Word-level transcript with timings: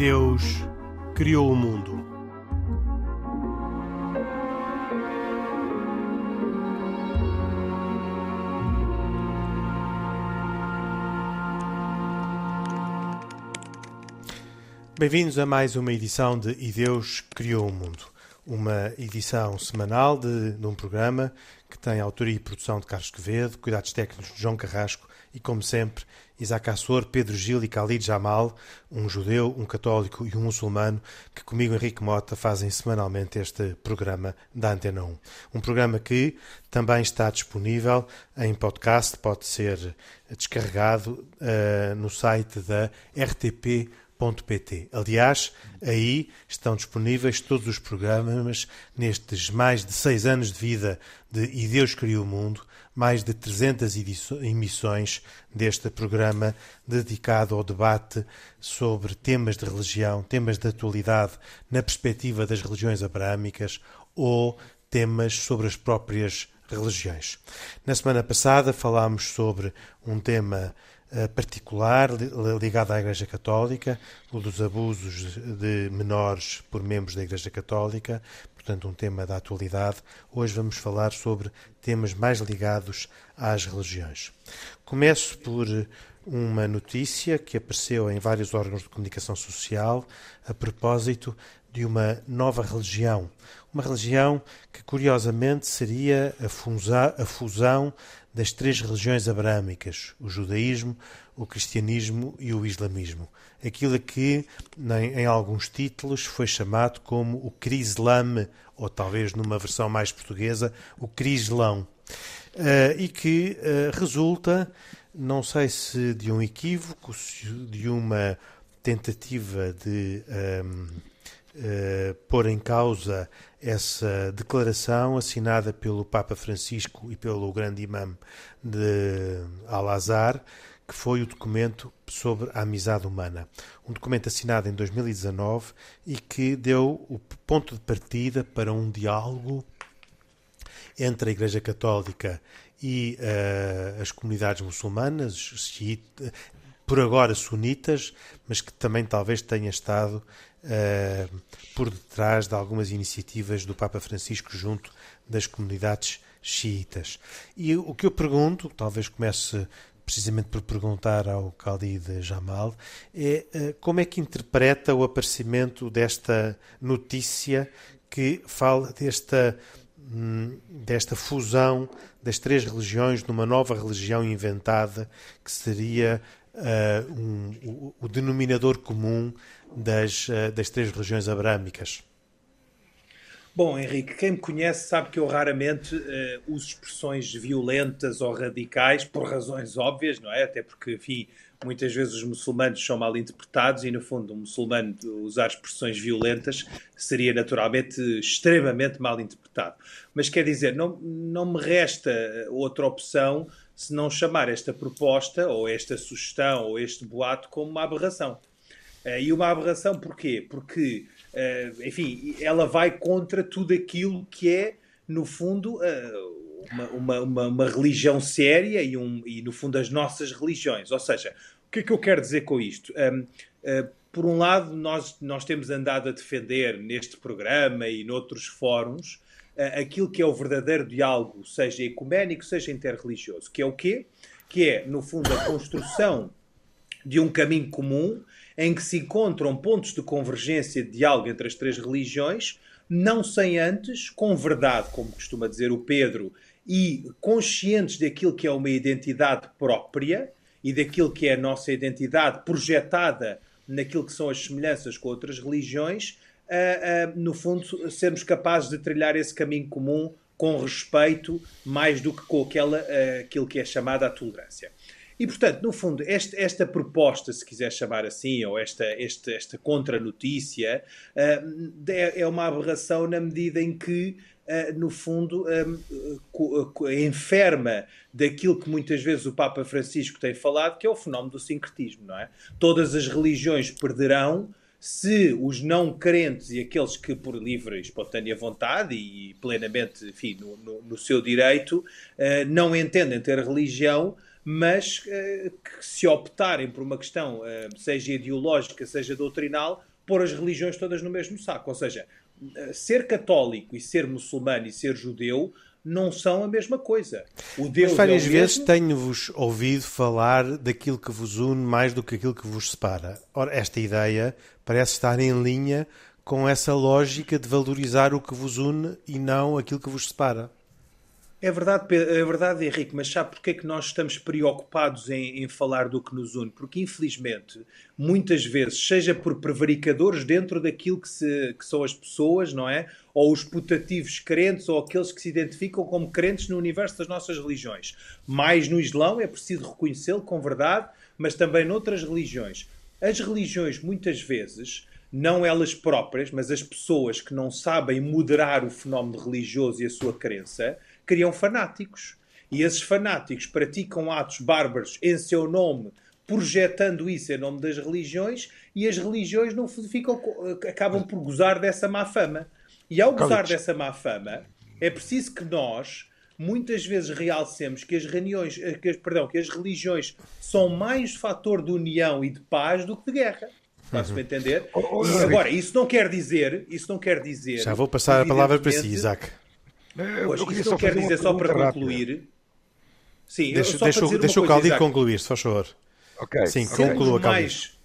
Deus 0.00 0.42
criou 1.14 1.52
o 1.52 1.54
mundo. 1.54 2.02
Bem-vindos 14.98 15.38
a 15.38 15.44
mais 15.44 15.76
uma 15.76 15.92
edição 15.92 16.38
de 16.38 16.52
E 16.52 16.72
Deus 16.72 17.22
Criou 17.34 17.68
o 17.68 17.70
Mundo, 17.70 18.06
uma 18.46 18.94
edição 18.96 19.58
semanal 19.58 20.16
de, 20.16 20.52
de, 20.52 20.66
um 20.66 20.74
programa 20.74 21.30
que 21.68 21.78
tem 21.78 22.00
autoria 22.00 22.36
e 22.36 22.38
produção 22.38 22.80
de 22.80 22.86
Carlos 22.86 23.10
Quevedo, 23.10 23.58
cuidados 23.58 23.92
técnicos 23.92 24.32
de 24.32 24.40
João 24.40 24.56
Carrasco 24.56 25.09
e, 25.32 25.40
como 25.40 25.62
sempre, 25.62 26.04
Isaac 26.38 26.70
Assor, 26.70 27.06
Pedro 27.06 27.36
Gil 27.36 27.62
e 27.62 27.68
Khalid 27.68 28.04
Jamal, 28.04 28.56
um 28.90 29.08
judeu, 29.08 29.54
um 29.58 29.66
católico 29.66 30.26
e 30.26 30.34
um 30.36 30.40
muçulmano, 30.40 31.00
que 31.34 31.44
comigo, 31.44 31.74
Henrique 31.74 32.02
Mota, 32.02 32.34
fazem 32.34 32.70
semanalmente 32.70 33.38
este 33.38 33.74
programa 33.82 34.34
da 34.54 34.72
Antena 34.72 35.04
1. 35.04 35.18
Um 35.54 35.60
programa 35.60 35.98
que 35.98 36.36
também 36.70 37.02
está 37.02 37.30
disponível 37.30 38.06
em 38.36 38.54
podcast, 38.54 39.18
pode 39.18 39.46
ser 39.46 39.94
descarregado 40.36 41.26
uh, 41.40 41.94
no 41.94 42.08
site 42.08 42.60
da 42.60 42.90
RTP 43.16 43.90
Aliás, 44.92 45.50
aí 45.82 46.28
estão 46.46 46.76
disponíveis 46.76 47.40
todos 47.40 47.66
os 47.66 47.78
programas 47.78 48.68
nestes 48.94 49.48
mais 49.48 49.82
de 49.82 49.94
seis 49.94 50.26
anos 50.26 50.52
de 50.52 50.58
vida 50.58 51.00
de 51.30 51.44
E 51.44 51.66
Deus 51.66 51.94
Criou 51.94 52.22
o 52.22 52.26
Mundo, 52.26 52.60
mais 53.00 53.24
de 53.24 53.32
300 53.32 53.96
emissões 54.42 55.22
deste 55.54 55.88
programa 55.88 56.54
dedicado 56.86 57.54
ao 57.54 57.64
debate 57.64 58.26
sobre 58.60 59.14
temas 59.14 59.56
de 59.56 59.64
religião, 59.64 60.22
temas 60.22 60.58
de 60.58 60.68
atualidade 60.68 61.32
na 61.70 61.82
perspectiva 61.82 62.46
das 62.46 62.60
religiões 62.60 63.02
abraâmicas 63.02 63.80
ou 64.14 64.58
temas 64.90 65.34
sobre 65.34 65.66
as 65.66 65.76
próprias 65.76 66.46
religiões. 66.68 67.38
Na 67.86 67.94
semana 67.94 68.22
passada 68.22 68.70
falámos 68.70 69.28
sobre 69.28 69.72
um 70.06 70.20
tema 70.20 70.74
particular 71.34 72.10
ligado 72.60 72.92
à 72.92 73.00
Igreja 73.00 73.26
Católica, 73.26 73.98
o 74.32 74.40
dos 74.40 74.60
abusos 74.60 75.34
de 75.34 75.90
menores 75.90 76.62
por 76.70 76.82
membros 76.82 77.14
da 77.14 77.22
Igreja 77.22 77.50
Católica, 77.50 78.22
portanto, 78.54 78.88
um 78.88 78.94
tema 78.94 79.26
da 79.26 79.36
atualidade. 79.36 79.98
Hoje 80.32 80.54
vamos 80.54 80.76
falar 80.76 81.12
sobre 81.12 81.50
temas 81.80 82.14
mais 82.14 82.40
ligados 82.40 83.08
às 83.36 83.66
religiões. 83.66 84.32
Começo 84.84 85.38
por 85.38 85.66
uma 86.26 86.68
notícia 86.68 87.38
que 87.38 87.56
apareceu 87.56 88.10
em 88.10 88.18
vários 88.18 88.54
órgãos 88.54 88.82
de 88.82 88.88
comunicação 88.88 89.34
social 89.34 90.06
a 90.46 90.54
propósito 90.54 91.36
de 91.72 91.84
uma 91.84 92.20
nova 92.26 92.62
religião. 92.62 93.30
Uma 93.72 93.82
religião 93.82 94.42
que, 94.72 94.82
curiosamente, 94.82 95.66
seria 95.66 96.34
a 97.18 97.24
fusão 97.24 97.92
das 98.32 98.52
três 98.52 98.80
religiões 98.80 99.28
abrâmicas, 99.28 100.14
o 100.20 100.28
judaísmo, 100.28 100.96
o 101.36 101.46
cristianismo 101.46 102.34
e 102.38 102.54
o 102.54 102.64
islamismo. 102.64 103.28
Aquilo 103.64 103.98
que, 103.98 104.46
em, 104.78 105.20
em 105.20 105.26
alguns 105.26 105.68
títulos, 105.68 106.24
foi 106.24 106.46
chamado 106.46 107.00
como 107.00 107.38
o 107.38 107.50
Crislam, 107.50 108.46
ou 108.76 108.88
talvez 108.88 109.34
numa 109.34 109.58
versão 109.58 109.88
mais 109.88 110.12
portuguesa, 110.12 110.72
o 110.98 111.08
Crislão. 111.08 111.86
Uh, 112.54 112.98
e 112.98 113.08
que 113.08 113.56
uh, 113.60 113.98
resulta, 113.98 114.70
não 115.14 115.42
sei 115.42 115.68
se 115.68 116.14
de 116.14 116.32
um 116.32 116.42
equívoco, 116.42 117.12
se 117.14 117.46
de 117.46 117.88
uma 117.88 118.36
tentativa 118.82 119.72
de 119.84 120.22
um, 120.64 120.88
uh, 121.54 122.14
pôr 122.28 122.46
em 122.46 122.58
causa 122.58 123.28
essa 123.60 124.32
declaração 124.32 125.16
assinada 125.16 125.72
pelo 125.72 126.04
Papa 126.04 126.34
Francisco 126.34 127.10
e 127.10 127.16
pelo 127.16 127.52
grande 127.52 127.82
imã 127.82 128.16
de 128.62 129.42
Al-Azhar, 129.66 130.42
que 130.86 130.94
foi 130.94 131.22
o 131.22 131.26
documento 131.26 131.92
sobre 132.06 132.50
a 132.52 132.62
amizade 132.62 133.06
humana. 133.06 133.48
Um 133.88 133.92
documento 133.92 134.28
assinado 134.28 134.68
em 134.68 134.72
2019 134.72 135.72
e 136.06 136.16
que 136.16 136.56
deu 136.56 137.06
o 137.08 137.18
ponto 137.46 137.74
de 137.74 137.80
partida 137.80 138.42
para 138.42 138.72
um 138.72 138.90
diálogo 138.90 139.64
entre 140.98 141.30
a 141.30 141.32
Igreja 141.32 141.60
Católica 141.60 142.40
e 142.82 143.18
uh, 143.20 144.02
as 144.02 144.10
comunidades 144.10 144.62
muçulmanas, 144.62 145.52
por 146.86 146.98
agora 146.98 147.34
sunitas, 147.36 148.12
mas 148.48 148.60
que 148.60 148.72
também 148.72 149.04
talvez 149.04 149.40
tenha 149.40 149.70
estado 149.70 150.20
uh, 150.64 151.40
por 151.74 151.90
detrás 151.90 152.46
de 152.46 152.54
algumas 152.54 152.90
iniciativas 152.90 153.64
do 153.64 153.74
Papa 153.74 154.00
Francisco 154.00 154.56
junto 154.56 154.92
das 155.28 155.46
comunidades 155.46 156.20
xiitas. 156.42 157.18
E 157.56 157.76
o 157.76 157.94
que 157.94 158.06
eu 158.06 158.10
pergunto, 158.10 158.68
talvez 158.68 159.08
comece 159.08 159.66
precisamente 160.04 160.48
por 160.48 160.62
perguntar 160.62 161.28
ao 161.28 161.54
Khalid 161.56 162.20
Jamal, 162.20 162.74
é 163.14 163.46
uh, 163.54 163.74
como 163.80 164.00
é 164.00 164.04
que 164.04 164.20
interpreta 164.20 164.94
o 164.94 165.04
aparecimento 165.04 165.88
desta 165.88 166.58
notícia 166.80 167.70
que 168.10 168.42
fala 168.44 168.92
desta, 168.92 169.56
hum, 170.12 170.58
desta 170.68 171.14
fusão 171.14 171.88
das 172.20 172.38
três 172.38 172.64
religiões 172.64 173.22
numa 173.24 173.46
nova 173.46 173.74
religião 173.74 174.24
inventada 174.24 175.08
que 175.44 175.50
seria 175.50 176.20
uh, 176.54 177.12
um, 177.12 177.54
o, 177.64 177.94
o, 178.00 178.08
denominador 178.08 178.78
comum 178.78 179.32
das, 179.76 180.28
uh, 180.28 180.52
das 180.54 180.70
três 180.70 180.90
religiões 180.90 181.28
abrâmicas? 181.28 182.02
Bom, 183.54 183.76
Henrique, 183.78 184.14
quem 184.14 184.30
me 184.32 184.36
conhece 184.38 184.88
sabe 184.88 185.10
que 185.10 185.18
eu 185.18 185.26
raramente 185.26 185.96
uh, 185.96 186.42
uso 186.46 186.68
expressões 186.68 187.34
violentas 187.34 188.20
ou 188.20 188.32
radicais 188.32 189.04
por 189.04 189.24
razões 189.24 189.76
óbvias, 189.76 190.20
não 190.20 190.32
é? 190.32 190.44
Até 190.44 190.62
porque, 190.62 190.94
enfim, 190.94 191.26
muitas 191.64 191.92
vezes 191.92 192.14
os 192.14 192.24
muçulmanos 192.24 192.84
são 192.84 192.96
mal 192.96 193.16
interpretados 193.16 193.84
e, 193.84 193.90
no 193.90 194.00
fundo, 194.00 194.32
um 194.32 194.36
muçulmano 194.36 194.96
usar 195.24 195.48
expressões 195.48 195.98
violentas 195.98 196.64
seria 196.96 197.34
naturalmente 197.34 198.00
extremamente 198.20 199.02
mal 199.02 199.20
interpretado. 199.20 199.74
Mas 200.14 200.28
quer 200.28 200.44
dizer, 200.44 200.74
não, 200.74 200.96
não 201.02 201.52
me 201.52 201.60
resta 201.60 202.12
outra 202.50 202.86
opção 202.86 203.48
se 203.74 203.92
não 203.92 204.08
chamar 204.08 204.48
esta 204.48 204.72
proposta, 204.72 205.48
ou 205.48 205.68
esta 205.68 205.96
sugestão, 205.96 206.64
ou 206.64 206.78
este 206.78 207.04
boato 207.04 207.48
como 207.48 207.70
uma 207.70 207.82
aberração. 207.82 208.38
Uh, 209.04 209.18
e 209.18 209.32
uma 209.32 209.48
aberração 209.48 209.98
porquê? 209.98 210.46
Porque, 210.48 211.06
uh, 211.32 211.82
enfim, 211.82 212.36
ela 212.40 212.66
vai 212.66 212.90
contra 212.90 213.42
tudo 213.42 213.72
aquilo 213.72 214.26
que 214.26 214.48
é, 214.48 214.76
no 215.08 215.24
fundo, 215.24 215.76
uh, 215.76 216.60
uma, 216.92 217.20
uma, 217.20 217.46
uma, 217.48 217.68
religião 217.68 218.20
séria 218.20 218.82
e, 218.82 218.96
um, 218.96 219.22
e, 219.24 219.40
no 219.40 219.52
fundo, 219.52 219.78
as 219.78 219.88
nossas 219.88 220.32
religiões. 220.32 220.90
Ou 220.90 221.00
seja, 221.00 221.34
o 221.66 221.70
que 221.70 221.80
é 221.80 221.82
que 221.82 221.92
eu 221.92 221.98
quero 221.98 222.20
dizer 222.20 222.42
com 222.42 222.60
isto? 222.60 222.92
Um, 222.96 223.26
por 224.12 224.26
um 224.26 224.36
lado, 224.36 224.76
nós, 224.76 225.16
nós 225.20 225.44
temos 225.44 225.70
andado 225.70 226.08
a 226.08 226.12
defender 226.12 226.78
neste 226.78 227.16
programa 227.16 227.88
e 227.88 228.04
noutros 228.04 228.46
fóruns 228.46 229.20
aquilo 229.76 230.10
que 230.10 230.22
é 230.22 230.24
o 230.24 230.32
verdadeiro 230.32 230.86
diálogo, 230.86 231.44
seja 231.44 231.82
ecuménico, 231.82 232.42
seja 232.44 232.72
interreligioso, 232.72 233.50
que 233.52 233.60
é 233.60 233.66
o 233.66 233.72
quê? 233.72 234.06
Que 234.48 234.68
é, 234.68 234.86
no 234.86 235.02
fundo, 235.02 235.30
a 235.34 235.44
construção 235.44 236.30
de 237.04 237.20
um 237.20 237.28
caminho 237.28 237.70
comum 237.70 238.22
em 238.60 238.74
que 238.74 238.82
se 238.82 238.98
encontram 238.98 239.56
pontos 239.56 239.94
de 239.94 240.02
convergência 240.02 240.84
de 240.84 240.90
diálogo 240.90 241.30
entre 241.30 241.46
as 241.46 241.54
três 241.54 241.78
religiões, 241.78 242.60
não 242.90 243.24
sem 243.24 243.58
antes, 243.58 244.10
com 244.10 244.36
verdade, 244.36 244.90
como 244.92 245.10
costuma 245.10 245.48
dizer 245.48 245.72
o 245.72 245.78
Pedro, 245.78 246.30
e 246.68 247.10
conscientes 247.22 247.98
daquilo 247.98 248.34
que 248.34 248.46
é 248.46 248.50
uma 248.50 248.68
identidade 248.68 249.48
própria 249.58 250.30
e 250.62 250.74
daquilo 250.74 251.10
que 251.10 251.26
é 251.26 251.32
a 251.32 251.38
nossa 251.38 251.72
identidade 251.72 252.44
projetada 252.44 253.40
naquilo 253.66 254.04
que 254.04 254.12
são 254.12 254.28
as 254.28 254.44
semelhanças 254.44 254.98
com 254.98 255.08
outras 255.08 255.38
religiões, 255.38 256.18
uh, 256.46 257.08
uh, 257.08 257.18
no 257.18 257.32
fundo, 257.32 257.90
sermos 257.90 258.22
capazes 258.22 258.68
de 258.68 258.76
trilhar 258.76 259.16
esse 259.16 259.32
caminho 259.32 259.68
comum 259.68 260.12
com 260.36 260.58
respeito, 260.58 261.40
mais 261.64 262.02
do 262.02 262.12
que 262.12 262.26
com 262.26 262.42
aquela, 262.42 262.78
uh, 262.78 263.20
aquilo 263.20 263.46
que 263.46 263.58
é 263.58 263.64
chamada 263.64 264.06
a 264.06 264.10
tolerância. 264.10 264.70
E, 265.20 265.26
portanto, 265.26 265.62
no 265.62 265.70
fundo, 265.70 266.02
este, 266.06 266.34
esta 266.34 266.64
proposta, 266.64 267.30
se 267.30 267.44
quiser 267.44 267.70
chamar 267.70 268.06
assim, 268.06 268.42
ou 268.46 268.58
esta, 268.58 268.86
esta, 268.86 269.30
esta 269.30 269.58
contra-notícia, 269.58 270.82
uh, 271.14 271.72
é, 271.86 272.22
é, 272.22 272.26
uma 272.26 272.46
aberração 272.46 273.06
na 273.06 273.20
medida 273.20 273.60
em 273.60 273.76
que, 273.76 274.16
uh, 274.48 274.78
no 274.78 274.88
fundo, 274.88 275.44
um, 275.46 276.88
enferma 276.88 277.84
daquilo 278.14 278.58
que 278.58 278.70
muitas 278.70 279.02
vezes 279.02 279.26
o 279.26 279.32
Papa 279.34 279.62
Francisco 279.62 280.18
tem 280.18 280.32
falado, 280.32 280.78
que 280.78 280.86
é 280.86 280.90
o 280.90 280.96
fenómeno 280.96 281.32
do 281.32 281.38
sincretismo, 281.38 282.06
não 282.06 282.18
é? 282.18 282.30
Todas 282.58 282.94
as 282.94 283.06
religiões 283.06 283.70
perderão 283.70 284.48
se 284.80 285.36
os 285.38 285.60
não 285.60 285.92
crentes 285.92 286.50
e 286.50 286.60
aqueles 286.60 286.96
que 286.96 287.14
por 287.14 287.36
livre 287.36 287.76
e 287.76 287.82
espontânea 287.82 288.34
vontade 288.34 288.94
e 288.94 289.34
plenamente 289.34 290.06
enfim, 290.06 290.34
no, 290.40 290.56
no, 290.56 290.80
no 290.80 290.96
seu 290.96 291.20
direito 291.20 291.80
uh, 291.80 292.48
não 292.48 292.74
entendem 292.74 293.20
ter 293.20 293.38
religião, 293.38 294.16
mas 294.44 294.98
uh, 295.00 295.50
que 295.50 295.84
se 295.84 296.06
optarem 296.06 296.70
por 296.70 296.82
uma 296.82 296.96
questão, 296.96 297.40
uh, 297.40 297.78
seja 297.78 298.12
ideológica, 298.12 298.86
seja 298.86 299.14
doutrinal, 299.14 299.84
pôr 300.06 300.22
as 300.22 300.32
religiões 300.32 300.76
todas 300.76 301.02
no 301.02 301.10
mesmo 301.10 301.38
saco. 301.38 301.70
Ou 301.70 301.74
seja, 301.74 302.06
uh, 302.42 302.74
ser 302.74 303.06
católico 303.06 303.76
e 303.76 303.80
ser 303.80 304.06
muçulmano 304.06 304.66
e 304.66 304.72
ser 304.72 304.96
judeu 304.96 305.52
não 305.84 306.12
são 306.12 306.44
a 306.44 306.48
mesma 306.48 306.78
coisa. 306.78 307.24
O 307.56 307.68
Deus 307.68 307.90
Mas 307.90 307.96
várias 307.96 308.26
é 308.26 308.28
vezes 308.28 308.58
tenho-vos 308.58 309.30
ouvido 309.34 309.82
falar 309.82 310.58
daquilo 310.58 310.98
que 310.98 311.10
vos 311.10 311.38
une 311.38 311.64
mais 311.64 311.94
do 311.94 312.02
que 312.02 312.16
aquilo 312.16 312.34
que 312.34 312.46
vos 312.46 312.70
separa. 312.70 313.18
Ora, 313.32 313.54
esta 313.54 313.80
ideia 313.80 314.36
parece 314.64 314.92
estar 314.92 315.18
em 315.18 315.42
linha 315.42 315.86
com 316.22 316.48
essa 316.48 316.74
lógica 316.74 317.38
de 317.38 317.48
valorizar 317.48 318.12
o 318.14 318.20
que 318.20 318.34
vos 318.34 318.58
une 318.58 318.96
e 319.08 319.18
não 319.18 319.56
aquilo 319.56 319.80
que 319.80 319.88
vos 319.88 320.08
separa. 320.08 320.50
É 321.42 321.50
verdade, 321.50 321.86
é 321.94 322.22
verdade, 322.22 322.66
Henrique, 322.66 322.94
mas 322.94 323.08
sabe 323.10 323.30
porque 323.30 323.50
é 323.50 323.54
que 323.54 323.66
nós 323.66 323.86
estamos 323.86 324.18
preocupados 324.18 325.08
em, 325.08 325.42
em, 325.42 325.48
falar 325.48 325.88
do 325.88 325.98
que 325.98 326.14
nos 326.14 326.36
une? 326.36 326.50
Porque, 326.50 326.80
infelizmente, 326.80 327.62
muitas 327.96 328.44
vezes, 328.44 328.86
seja 328.86 329.14
por 329.14 329.40
prevaricadores 329.40 330.22
dentro 330.22 330.60
daquilo 330.60 331.00
que, 331.00 331.08
se, 331.08 331.54
que 331.58 331.64
são 331.64 331.82
as 331.82 331.94
pessoas, 331.94 332.52
não 332.52 332.68
é? 332.68 332.90
Ou 333.14 333.32
os 333.32 333.42
putativos 333.42 334.18
crentes, 334.18 334.68
ou 334.68 334.78
aqueles 334.80 335.12
que 335.12 335.22
se 335.22 335.30
identificam 335.30 335.82
como 335.84 336.10
crentes 336.10 336.46
no 336.50 336.58
universo 336.58 336.98
das 336.98 337.08
nossas 337.08 337.38
religiões. 337.38 337.96
Mais 338.26 338.68
no 338.68 338.78
Islão, 338.78 339.18
é 339.18 339.26
preciso 339.26 339.66
reconhecê-lo 339.66 340.20
com 340.20 340.42
verdade, 340.42 340.90
mas 341.16 341.34
também 341.34 341.64
noutras 341.64 342.02
religiões. 342.02 342.68
As 343.00 343.18
religiões, 343.18 343.80
muitas 343.80 344.20
vezes, 344.20 344.86
não 345.10 345.44
elas 345.44 345.74
próprias, 345.74 346.30
mas 346.30 346.50
as 346.50 346.62
pessoas 346.62 347.22
que 347.22 347.32
não 347.32 347.50
sabem 347.50 347.98
moderar 347.98 348.62
o 348.62 348.70
fenómeno 348.70 349.24
religioso 349.24 349.82
e 349.82 349.86
a 349.86 349.90
sua 349.90 350.12
crença, 350.12 350.78
criam 351.10 351.32
fanáticos. 351.32 352.16
E 352.52 352.62
esses 352.62 352.80
fanáticos 352.80 353.44
praticam 353.46 354.12
atos 354.12 354.40
bárbaros 354.40 354.96
em 355.02 355.18
seu 355.18 355.50
nome, 355.50 355.92
projetando 356.24 357.10
isso 357.10 357.32
em 357.32 357.36
nome 357.36 357.60
das 357.60 357.78
religiões, 357.78 358.48
e 358.76 358.86
as 358.86 358.96
religiões 358.96 359.52
não 359.52 359.66
ficam, 359.66 360.22
acabam 360.68 361.02
por 361.02 361.18
gozar 361.18 361.58
dessa 361.58 361.88
má 361.88 362.06
fama. 362.06 362.46
E 362.88 363.02
ao 363.02 363.12
gozar 363.12 363.44
dessa 363.44 363.74
má 363.74 363.92
fama, 363.92 364.44
é 364.80 364.88
preciso 364.88 365.34
que 365.34 365.44
nós 365.44 366.08
muitas 366.38 366.86
vezes 366.86 367.10
realcemos 367.10 367.82
que 367.82 367.96
as 367.96 368.06
reuniões, 368.06 368.56
que, 368.56 368.94
perdão, 368.94 369.26
que 369.26 369.36
as 369.36 369.48
religiões 369.48 370.16
são 370.40 370.68
mais 370.68 371.16
fator 371.16 371.60
de 371.60 371.72
união 371.72 372.24
e 372.24 372.30
de 372.30 372.40
paz 372.40 372.84
do 372.84 372.96
que 372.96 373.10
de 373.10 373.18
guerra. 373.18 373.48
Posso 373.90 374.14
me 374.14 374.22
entender? 374.22 374.70
Oh, 374.72 375.02
oh, 375.02 375.18
agora, 375.18 375.48
isso 375.48 375.74
não 375.74 375.84
quer 375.84 376.08
dizer, 376.08 376.64
isso 376.70 376.86
não 376.88 377.00
quer 377.00 377.20
dizer. 377.20 377.58
Já 377.58 377.74
vou 377.74 377.88
passar 377.88 378.22
a 378.22 378.26
palavra 378.26 378.60
para 378.60 378.70
si, 378.70 378.86
Isaac. 378.86 379.26
Pois, 379.94 380.58
isso 380.58 380.70
não 380.70 380.78
quer 380.78 380.94
dizer 380.94 381.18
só 381.18 381.34
para 381.34 381.52
concluir. 381.52 382.08
Rápida. 382.08 382.28
Sim, 383.26 383.52
deixa, 383.52 383.78
só 383.78 383.84
deixa, 383.84 384.18
deixa 384.18 384.40
o 384.40 384.46
Caldir 384.46 384.76
concluir, 384.76 385.20
se 385.20 385.28
faz 385.28 385.40
favor. 385.40 385.66
Ok. 386.18 386.46
Sim, 386.46 386.66
conclua, 386.66 387.18
mais 387.20 387.78